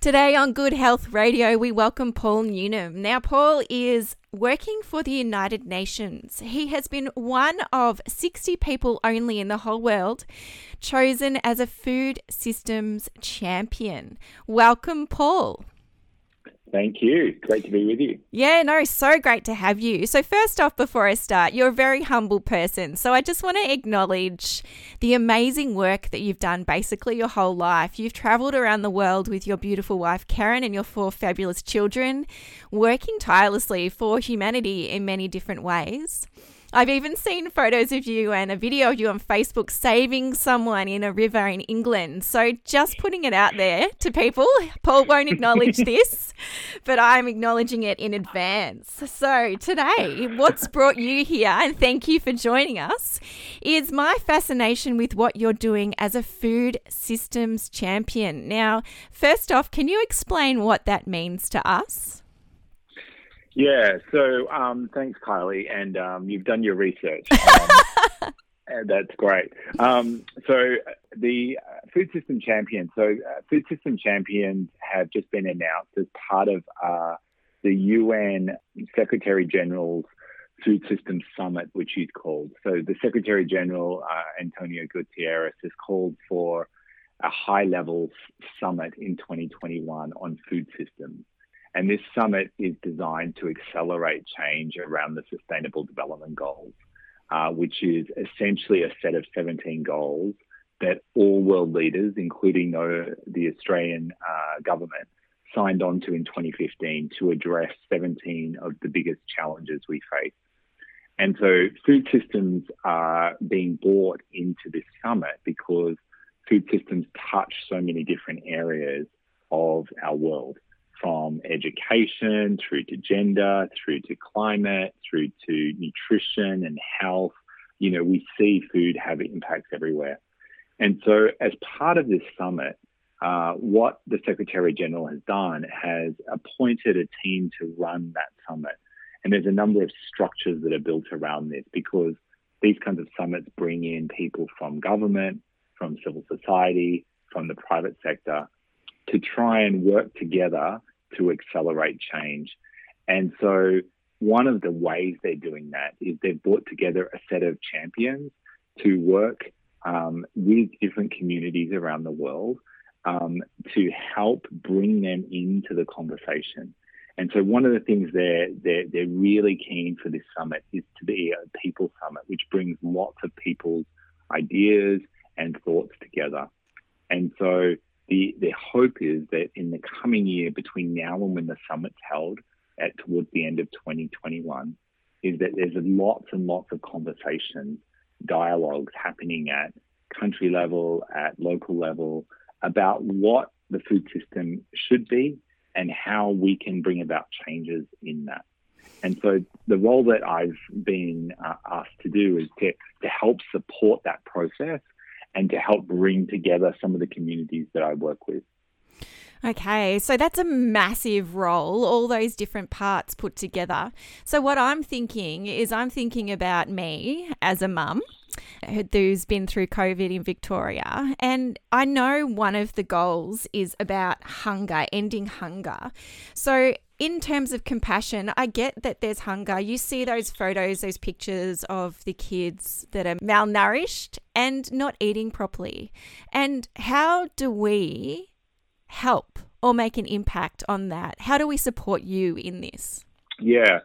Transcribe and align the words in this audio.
Today 0.00 0.36
on 0.36 0.52
Good 0.52 0.74
Health 0.74 1.08
Radio, 1.12 1.58
we 1.58 1.72
welcome 1.72 2.12
Paul 2.12 2.44
Newnham. 2.44 3.02
Now, 3.02 3.18
Paul 3.18 3.64
is 3.68 4.14
working 4.30 4.78
for 4.84 5.02
the 5.02 5.10
United 5.10 5.66
Nations. 5.66 6.38
He 6.38 6.68
has 6.68 6.86
been 6.86 7.10
one 7.14 7.58
of 7.72 8.00
60 8.06 8.54
people 8.58 9.00
only 9.02 9.40
in 9.40 9.48
the 9.48 9.56
whole 9.58 9.82
world 9.82 10.24
chosen 10.80 11.40
as 11.42 11.58
a 11.58 11.66
food 11.66 12.20
systems 12.30 13.10
champion. 13.20 14.18
Welcome, 14.46 15.08
Paul. 15.08 15.64
Thank 16.70 16.96
you. 17.00 17.34
Great 17.40 17.64
to 17.64 17.70
be 17.70 17.86
with 17.86 18.00
you. 18.00 18.18
Yeah, 18.30 18.62
no, 18.62 18.84
so 18.84 19.18
great 19.18 19.44
to 19.44 19.54
have 19.54 19.80
you. 19.80 20.06
So, 20.06 20.22
first 20.22 20.60
off, 20.60 20.76
before 20.76 21.06
I 21.06 21.14
start, 21.14 21.52
you're 21.52 21.68
a 21.68 21.72
very 21.72 22.02
humble 22.02 22.40
person. 22.40 22.96
So, 22.96 23.12
I 23.12 23.20
just 23.20 23.42
want 23.42 23.56
to 23.56 23.72
acknowledge 23.72 24.62
the 25.00 25.14
amazing 25.14 25.74
work 25.74 26.10
that 26.10 26.20
you've 26.20 26.38
done 26.38 26.64
basically 26.64 27.16
your 27.16 27.28
whole 27.28 27.56
life. 27.56 27.98
You've 27.98 28.12
traveled 28.12 28.54
around 28.54 28.82
the 28.82 28.90
world 28.90 29.28
with 29.28 29.46
your 29.46 29.56
beautiful 29.56 29.98
wife, 29.98 30.26
Karen, 30.26 30.64
and 30.64 30.74
your 30.74 30.84
four 30.84 31.10
fabulous 31.10 31.62
children, 31.62 32.26
working 32.70 33.18
tirelessly 33.18 33.88
for 33.88 34.18
humanity 34.18 34.88
in 34.88 35.04
many 35.04 35.28
different 35.28 35.62
ways. 35.62 36.26
I've 36.70 36.90
even 36.90 37.16
seen 37.16 37.48
photos 37.48 37.92
of 37.92 38.06
you 38.06 38.30
and 38.34 38.52
a 38.52 38.56
video 38.56 38.90
of 38.90 39.00
you 39.00 39.08
on 39.08 39.18
Facebook 39.18 39.70
saving 39.70 40.34
someone 40.34 40.86
in 40.86 41.02
a 41.02 41.10
river 41.10 41.48
in 41.48 41.62
England. 41.62 42.24
So 42.24 42.52
just 42.66 42.98
putting 42.98 43.24
it 43.24 43.32
out 43.32 43.56
there 43.56 43.88
to 44.00 44.12
people. 44.12 44.46
Paul 44.82 45.06
won't 45.06 45.30
acknowledge 45.30 45.76
this, 45.78 46.34
but 46.84 46.98
I'm 46.98 47.26
acknowledging 47.26 47.84
it 47.84 47.98
in 47.98 48.12
advance. 48.12 48.92
So 49.06 49.56
today, 49.56 50.26
what's 50.36 50.68
brought 50.68 50.98
you 50.98 51.24
here, 51.24 51.48
and 51.48 51.78
thank 51.78 52.06
you 52.06 52.20
for 52.20 52.34
joining 52.34 52.78
us, 52.78 53.18
is 53.62 53.90
my 53.90 54.16
fascination 54.26 54.98
with 54.98 55.14
what 55.14 55.36
you're 55.36 55.54
doing 55.54 55.94
as 55.96 56.14
a 56.14 56.22
food 56.22 56.78
systems 56.86 57.70
champion. 57.70 58.46
Now, 58.46 58.82
first 59.10 59.50
off, 59.50 59.70
can 59.70 59.88
you 59.88 60.02
explain 60.02 60.62
what 60.62 60.84
that 60.84 61.06
means 61.06 61.48
to 61.48 61.66
us? 61.66 62.22
Yeah, 63.58 63.98
so 64.12 64.48
um, 64.50 64.88
thanks, 64.94 65.18
Kylie, 65.18 65.68
and 65.68 65.96
um, 65.96 66.30
you've 66.30 66.44
done 66.44 66.62
your 66.62 66.76
research. 66.76 67.26
Um, 68.70 68.86
that's 68.86 69.08
great. 69.16 69.54
Um, 69.78 70.24
so 70.46 70.74
the 71.16 71.58
Food 71.94 72.10
System 72.12 72.38
Champions, 72.38 72.90
so 72.94 73.02
uh, 73.02 73.40
Food 73.48 73.64
System 73.66 73.96
Champions 73.96 74.68
have 74.78 75.08
just 75.10 75.30
been 75.30 75.46
announced 75.46 75.90
as 75.96 76.04
part 76.30 76.48
of 76.48 76.62
uh, 76.84 77.14
the 77.62 77.74
UN 77.74 78.58
Secretary 78.94 79.46
General's 79.46 80.04
Food 80.62 80.82
System 80.86 81.22
Summit, 81.34 81.70
which 81.72 81.92
he's 81.94 82.10
called. 82.14 82.50
So 82.62 82.82
the 82.86 82.94
Secretary 83.00 83.46
General, 83.46 84.04
uh, 84.04 84.22
Antonio 84.38 84.84
Guterres, 84.84 85.52
has 85.62 85.72
called 85.84 86.14
for 86.28 86.68
a 87.22 87.30
high 87.30 87.64
level 87.64 88.10
summit 88.60 88.92
in 88.98 89.16
2021 89.16 90.12
on 90.12 90.38
food 90.48 90.66
systems. 90.76 91.24
And 91.78 91.88
this 91.88 92.00
summit 92.12 92.50
is 92.58 92.74
designed 92.82 93.36
to 93.36 93.48
accelerate 93.48 94.24
change 94.36 94.74
around 94.84 95.14
the 95.14 95.22
Sustainable 95.30 95.84
Development 95.84 96.34
Goals, 96.34 96.72
uh, 97.30 97.50
which 97.50 97.84
is 97.84 98.04
essentially 98.16 98.82
a 98.82 98.90
set 99.00 99.14
of 99.14 99.24
17 99.32 99.84
goals 99.84 100.34
that 100.80 101.02
all 101.14 101.40
world 101.40 101.72
leaders, 101.72 102.14
including 102.16 102.72
the, 102.72 103.48
Australian 103.54 104.10
uh, 104.28 104.60
government, 104.60 105.06
signed 105.54 105.80
on 105.80 106.00
to 106.00 106.14
in 106.14 106.24
2015 106.24 107.10
to 107.20 107.30
address 107.30 107.70
17 107.92 108.56
of 108.60 108.72
the 108.82 108.88
biggest 108.88 109.20
challenges 109.28 109.80
we 109.88 110.00
face. 110.12 110.32
And 111.16 111.36
so 111.38 111.68
food 111.86 112.08
systems 112.10 112.64
are 112.84 113.36
being 113.46 113.78
brought 113.80 114.20
into 114.32 114.68
this 114.72 114.82
summit 115.00 115.38
because 115.44 115.94
food 116.48 116.68
systems 116.72 117.06
touch 117.30 117.54
so 117.68 117.80
many 117.80 118.02
different 118.02 118.42
areas 118.46 119.06
of 119.52 119.86
our 120.02 120.16
world 120.16 120.58
from 121.00 121.40
education 121.44 122.58
through 122.58 122.84
to 122.84 122.96
gender, 122.96 123.68
through 123.84 124.00
to 124.02 124.16
climate, 124.16 124.94
through 125.08 125.28
to 125.48 125.72
nutrition 125.78 126.64
and 126.64 126.78
health. 127.00 127.32
You 127.78 127.90
know, 127.90 128.02
we 128.02 128.26
see 128.38 128.62
food 128.72 128.96
have 129.02 129.20
impacts 129.20 129.68
everywhere. 129.72 130.20
And 130.78 131.00
so, 131.04 131.28
as 131.40 131.52
part 131.78 131.98
of 131.98 132.08
this 132.08 132.22
summit, 132.36 132.78
uh, 133.20 133.54
what 133.54 134.00
the 134.06 134.18
Secretary 134.24 134.72
General 134.72 135.08
has 135.08 135.20
done 135.26 135.64
has 135.64 136.12
appointed 136.30 136.96
a 136.96 137.08
team 137.24 137.50
to 137.60 137.74
run 137.76 138.12
that 138.14 138.28
summit. 138.48 138.76
And 139.24 139.32
there's 139.32 139.46
a 139.46 139.52
number 139.52 139.82
of 139.82 139.90
structures 140.08 140.62
that 140.62 140.72
are 140.72 140.78
built 140.78 141.06
around 141.10 141.50
this 141.50 141.64
because 141.72 142.14
these 142.62 142.76
kinds 142.84 143.00
of 143.00 143.08
summits 143.18 143.48
bring 143.56 143.84
in 143.84 144.08
people 144.08 144.46
from 144.56 144.78
government, 144.78 145.42
from 145.76 145.96
civil 146.04 146.24
society, 146.28 147.04
from 147.32 147.48
the 147.48 147.54
private 147.54 147.96
sector 148.04 148.48
to 149.08 149.18
try 149.18 149.62
and 149.62 149.82
work 149.82 150.14
together 150.14 150.80
to 151.16 151.30
accelerate 151.30 151.98
change. 152.00 152.50
And 153.06 153.32
so, 153.40 153.80
one 154.20 154.48
of 154.48 154.60
the 154.60 154.70
ways 154.70 155.16
they're 155.22 155.36
doing 155.36 155.70
that 155.70 155.94
is 156.00 156.16
they've 156.22 156.42
brought 156.42 156.66
together 156.66 157.08
a 157.12 157.18
set 157.30 157.42
of 157.42 157.58
champions 157.72 158.32
to 158.82 158.96
work 158.96 159.52
um, 159.84 160.26
with 160.34 160.70
different 160.80 161.12
communities 161.16 161.72
around 161.72 162.02
the 162.02 162.10
world 162.10 162.58
um, 163.04 163.42
to 163.74 163.90
help 164.14 164.46
bring 164.50 165.02
them 165.02 165.24
into 165.30 165.74
the 165.74 165.84
conversation. 165.84 166.74
And 167.16 167.30
so, 167.34 167.42
one 167.42 167.64
of 167.64 167.72
the 167.72 167.80
things 167.80 168.10
they're, 168.12 168.48
they're, 168.62 168.84
they're 168.92 169.08
really 169.08 169.56
keen 169.56 169.96
for 170.00 170.08
this 170.08 170.22
summit 170.36 170.64
is 170.72 170.84
to 170.98 171.04
be 171.04 171.32
a 171.32 171.58
people 171.58 171.90
summit, 172.02 172.22
which 172.26 172.42
brings 172.50 172.78
lots 172.82 173.18
of 173.24 173.34
people's 173.36 173.86
ideas 174.32 175.00
and 175.36 175.58
thoughts 175.64 175.92
together. 176.00 176.48
And 177.10 177.32
so, 177.38 177.74
the, 178.08 178.34
the 178.40 178.52
hope 178.52 178.98
is 179.00 179.22
that 179.30 179.50
in 179.54 179.70
the 179.70 179.80
coming 180.02 180.26
year, 180.26 180.50
between 180.50 180.94
now 180.94 181.14
and 181.16 181.34
when 181.34 181.46
the 181.46 181.56
summit's 181.70 181.98
held 182.08 182.38
at 182.78 182.96
towards 182.98 183.28
the 183.32 183.46
end 183.46 183.60
of 183.60 183.70
2021, 183.72 184.76
is 185.22 185.38
that 185.40 185.50
there's 185.54 185.74
lots 185.74 186.26
and 186.32 186.46
lots 186.46 186.72
of 186.72 186.80
conversations, 186.80 187.78
dialogues 188.24 188.92
happening 189.00 189.50
at 189.50 189.74
country 190.18 190.48
level, 190.48 191.04
at 191.14 191.38
local 191.38 191.76
level, 191.76 192.24
about 192.62 193.02
what 193.02 193.50
the 193.70 193.80
food 193.80 194.08
system 194.12 194.64
should 194.74 195.06
be 195.08 195.38
and 195.74 195.90
how 195.90 196.30
we 196.30 196.56
can 196.56 196.80
bring 196.80 197.02
about 197.02 197.26
changes 197.46 197.84
in 198.02 198.24
that. 198.26 198.44
And 199.02 199.18
so 199.22 199.44
the 199.66 199.76
role 199.76 200.04
that 200.04 200.26
I've 200.26 200.58
been 200.84 201.34
uh, 201.44 201.54
asked 201.70 202.00
to 202.02 202.08
do 202.08 202.38
is 202.38 202.48
to, 202.58 202.72
to 203.02 203.08
help 203.08 203.38
support 203.52 204.02
that 204.04 204.24
process 204.24 204.80
and 205.38 205.48
to 205.50 205.56
help 205.56 205.86
bring 205.86 206.26
together 206.26 206.74
some 206.80 206.94
of 206.94 207.00
the 207.00 207.06
communities 207.06 207.68
that 207.72 207.84
I 207.84 207.94
work 207.94 208.26
with. 208.26 208.42
Okay, 209.44 210.00
so 210.00 210.16
that's 210.16 210.36
a 210.36 210.44
massive 210.44 211.36
role, 211.36 211.84
all 211.84 212.08
those 212.08 212.34
different 212.34 212.70
parts 212.70 213.14
put 213.14 213.36
together. 213.36 213.92
So, 214.24 214.40
what 214.40 214.58
I'm 214.58 214.82
thinking 214.82 215.46
is, 215.46 215.70
I'm 215.70 215.90
thinking 215.90 216.32
about 216.32 216.68
me 216.68 217.30
as 217.40 217.62
a 217.62 217.68
mum 217.68 218.02
who's 218.92 219.24
been 219.24 219.46
through 219.46 219.68
COVID 219.68 220.14
in 220.14 220.22
Victoria. 220.22 221.14
And 221.20 221.58
I 221.72 221.84
know 221.84 222.26
one 222.26 222.54
of 222.54 222.74
the 222.74 222.82
goals 222.82 223.46
is 223.52 223.76
about 223.80 224.22
hunger, 224.24 224.86
ending 224.92 225.26
hunger. 225.26 225.90
So, 226.34 226.74
in 226.98 227.20
terms 227.20 227.52
of 227.52 227.62
compassion, 227.62 228.32
I 228.36 228.46
get 228.46 228.82
that 228.82 229.00
there's 229.00 229.20
hunger. 229.20 229.60
You 229.60 229.78
see 229.78 230.04
those 230.04 230.30
photos, 230.30 230.80
those 230.80 230.96
pictures 230.96 231.62
of 231.64 232.02
the 232.04 232.12
kids 232.12 232.86
that 232.90 233.06
are 233.06 233.14
malnourished 233.16 234.18
and 234.34 234.70
not 234.72 234.96
eating 234.98 235.30
properly. 235.30 235.92
And 236.32 236.66
how 236.74 237.28
do 237.36 237.52
we 237.52 238.32
help 238.86 239.38
or 239.62 239.74
make 239.74 239.96
an 239.96 240.06
impact 240.06 240.64
on 240.68 240.88
that? 240.88 241.20
How 241.20 241.38
do 241.38 241.46
we 241.46 241.56
support 241.56 242.02
you 242.02 242.34
in 242.34 242.62
this? 242.62 243.04
Yeah. 243.40 243.80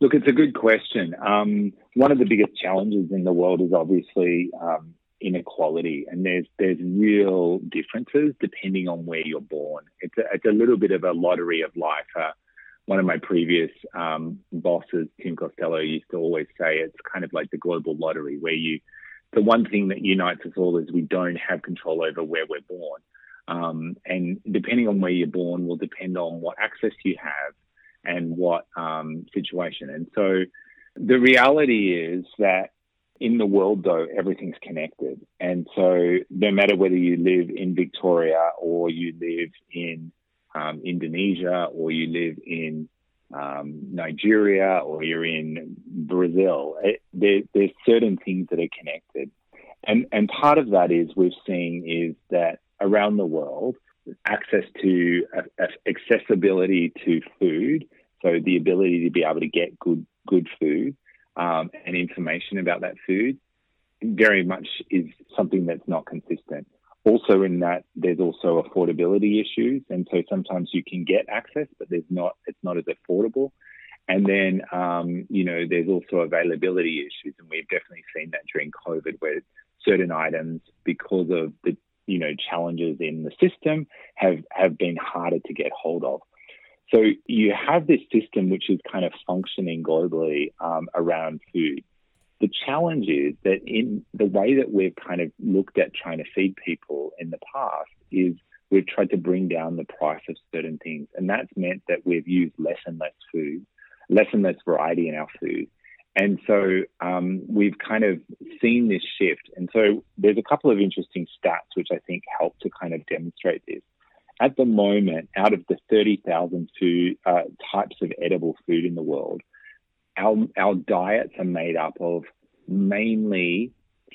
Look, 0.00 0.14
it's 0.14 0.28
a 0.28 0.32
good 0.32 0.54
question. 0.54 1.14
Um, 1.20 1.72
one 1.94 2.12
of 2.12 2.18
the 2.18 2.24
biggest 2.24 2.56
challenges 2.56 3.10
in 3.10 3.24
the 3.24 3.32
world 3.32 3.60
is 3.60 3.72
obviously 3.72 4.50
um, 4.60 4.94
inequality, 5.20 6.06
and 6.08 6.24
there's 6.24 6.46
there's 6.58 6.78
real 6.80 7.58
differences 7.58 8.34
depending 8.40 8.86
on 8.86 9.06
where 9.06 9.26
you're 9.26 9.40
born. 9.40 9.86
It's 10.00 10.16
a, 10.16 10.22
it's 10.32 10.44
a 10.44 10.52
little 10.52 10.76
bit 10.76 10.92
of 10.92 11.02
a 11.02 11.12
lottery 11.12 11.62
of 11.62 11.76
life. 11.76 12.06
Uh, 12.16 12.30
one 12.86 13.00
of 13.00 13.04
my 13.04 13.18
previous 13.18 13.70
um, 13.92 14.38
bosses, 14.52 15.08
Tim 15.20 15.34
Costello, 15.34 15.78
used 15.78 16.06
to 16.12 16.16
always 16.16 16.46
say 16.58 16.76
it's 16.76 16.96
kind 17.12 17.24
of 17.24 17.32
like 17.32 17.50
the 17.50 17.58
global 17.58 17.96
lottery, 17.96 18.38
where 18.38 18.54
you, 18.54 18.80
the 19.32 19.42
one 19.42 19.68
thing 19.68 19.88
that 19.88 20.04
unites 20.04 20.40
us 20.46 20.52
all 20.56 20.78
is 20.78 20.90
we 20.92 21.02
don't 21.02 21.36
have 21.36 21.62
control 21.62 22.04
over 22.04 22.22
where 22.22 22.46
we're 22.48 22.60
born. 22.60 23.02
Um, 23.48 23.96
and 24.06 24.40
depending 24.50 24.88
on 24.88 25.00
where 25.00 25.10
you're 25.10 25.26
born 25.26 25.66
will 25.66 25.76
depend 25.76 26.16
on 26.16 26.40
what 26.40 26.56
access 26.60 26.92
you 27.04 27.16
have 27.20 27.54
and 28.08 28.36
what 28.36 28.66
um, 28.76 29.26
situation. 29.34 29.90
And 29.90 30.06
so 30.14 30.44
the 30.96 31.18
reality 31.18 31.94
is 31.94 32.24
that 32.38 32.70
in 33.20 33.38
the 33.38 33.46
world, 33.46 33.82
though, 33.84 34.06
everything's 34.16 34.56
connected. 34.62 35.20
And 35.40 35.66
so 35.74 36.18
no 36.30 36.50
matter 36.50 36.76
whether 36.76 36.96
you 36.96 37.16
live 37.16 37.50
in 37.54 37.74
Victoria 37.74 38.50
or 38.60 38.90
you 38.90 39.12
live 39.20 39.50
in 39.72 40.12
um, 40.54 40.82
Indonesia 40.84 41.68
or 41.72 41.90
you 41.90 42.06
live 42.12 42.36
in 42.46 42.88
um, 43.34 43.80
Nigeria 43.92 44.78
or 44.78 45.02
you're 45.02 45.24
in 45.24 45.76
Brazil, 45.86 46.76
it, 46.82 47.02
there, 47.12 47.40
there's 47.54 47.70
certain 47.84 48.16
things 48.24 48.46
that 48.50 48.60
are 48.60 48.74
connected. 48.78 49.30
And, 49.84 50.06
and 50.12 50.28
part 50.28 50.58
of 50.58 50.70
that 50.70 50.90
is 50.92 51.08
we've 51.16 51.32
seen 51.46 51.84
is 51.86 52.16
that 52.30 52.60
around 52.80 53.16
the 53.16 53.26
world, 53.26 53.76
access 54.24 54.64
to 54.82 55.26
uh, 55.36 55.66
accessibility 55.86 56.92
to 57.04 57.20
food, 57.38 57.86
so 58.22 58.38
the 58.42 58.56
ability 58.56 59.04
to 59.04 59.10
be 59.10 59.24
able 59.24 59.40
to 59.40 59.48
get 59.48 59.78
good 59.78 60.06
good 60.26 60.48
food 60.60 60.96
um, 61.36 61.70
and 61.86 61.96
information 61.96 62.58
about 62.58 62.82
that 62.82 62.94
food, 63.06 63.38
very 64.02 64.44
much 64.44 64.68
is 64.90 65.06
something 65.36 65.66
that's 65.66 65.86
not 65.86 66.06
consistent. 66.06 66.66
Also, 67.04 67.42
in 67.42 67.60
that 67.60 67.84
there's 67.96 68.20
also 68.20 68.62
affordability 68.62 69.40
issues, 69.40 69.82
and 69.88 70.06
so 70.10 70.22
sometimes 70.28 70.70
you 70.72 70.82
can 70.84 71.04
get 71.04 71.26
access, 71.28 71.68
but 71.78 71.88
there's 71.88 72.02
not 72.10 72.36
it's 72.46 72.58
not 72.62 72.76
as 72.76 72.84
affordable. 72.84 73.52
And 74.08 74.24
then, 74.24 74.62
um, 74.72 75.26
you 75.28 75.44
know, 75.44 75.64
there's 75.68 75.88
also 75.88 76.18
availability 76.18 77.00
issues, 77.00 77.34
and 77.38 77.48
we've 77.50 77.68
definitely 77.68 78.04
seen 78.16 78.30
that 78.30 78.40
during 78.52 78.70
COVID, 78.70 79.16
where 79.20 79.42
certain 79.84 80.10
items, 80.10 80.62
because 80.82 81.30
of 81.30 81.52
the 81.62 81.76
you 82.06 82.18
know 82.18 82.32
challenges 82.50 82.96
in 83.00 83.22
the 83.22 83.30
system, 83.40 83.86
have 84.14 84.38
have 84.50 84.76
been 84.78 84.96
harder 84.96 85.38
to 85.46 85.54
get 85.54 85.70
hold 85.72 86.04
of. 86.04 86.20
So 86.94 87.02
you 87.26 87.54
have 87.54 87.86
this 87.86 88.00
system 88.12 88.48
which 88.50 88.70
is 88.70 88.80
kind 88.90 89.04
of 89.04 89.12
functioning 89.26 89.82
globally 89.82 90.52
um, 90.60 90.88
around 90.94 91.40
food. 91.52 91.84
The 92.40 92.50
challenge 92.64 93.08
is 93.08 93.34
that 93.44 93.60
in 93.66 94.04
the 94.14 94.24
way 94.24 94.56
that 94.56 94.72
we've 94.72 94.94
kind 94.94 95.20
of 95.20 95.32
looked 95.38 95.76
at 95.78 95.92
trying 95.92 96.18
to 96.18 96.24
feed 96.34 96.54
people 96.56 97.10
in 97.18 97.30
the 97.30 97.38
past 97.52 97.90
is 98.10 98.34
we've 98.70 98.86
tried 98.86 99.10
to 99.10 99.16
bring 99.16 99.48
down 99.48 99.76
the 99.76 99.84
price 99.84 100.22
of 100.28 100.36
certain 100.54 100.78
things, 100.78 101.08
and 101.14 101.28
that's 101.28 101.50
meant 101.56 101.82
that 101.88 102.06
we've 102.06 102.28
used 102.28 102.54
less 102.58 102.78
and 102.86 102.98
less 102.98 103.12
food, 103.32 103.66
less 104.08 104.26
and 104.32 104.42
less 104.42 104.56
variety 104.64 105.08
in 105.08 105.16
our 105.16 105.26
food. 105.40 105.68
And 106.14 106.38
so 106.46 106.82
um, 107.00 107.42
we've 107.48 107.76
kind 107.78 108.04
of 108.04 108.20
seen 108.60 108.88
this 108.88 109.02
shift. 109.18 109.50
And 109.56 109.68
so 109.72 110.04
there's 110.16 110.38
a 110.38 110.42
couple 110.42 110.70
of 110.70 110.80
interesting 110.80 111.26
stats 111.26 111.74
which 111.74 111.88
I 111.92 111.98
think 112.06 112.24
help 112.38 112.58
to 112.60 112.70
kind 112.70 112.94
of 112.94 113.04
demonstrate 113.06 113.62
this 113.66 113.82
at 114.40 114.56
the 114.56 114.64
moment, 114.64 115.28
out 115.36 115.52
of 115.52 115.64
the 115.68 115.76
30,000 115.90 116.70
food 116.78 117.16
uh, 117.26 117.42
types 117.72 117.96
of 118.02 118.12
edible 118.22 118.56
food 118.66 118.84
in 118.84 118.94
the 118.94 119.02
world, 119.02 119.40
our, 120.16 120.36
our 120.56 120.74
diets 120.74 121.32
are 121.38 121.44
made 121.44 121.76
up 121.76 121.94
of 122.00 122.24
mainly 122.66 123.72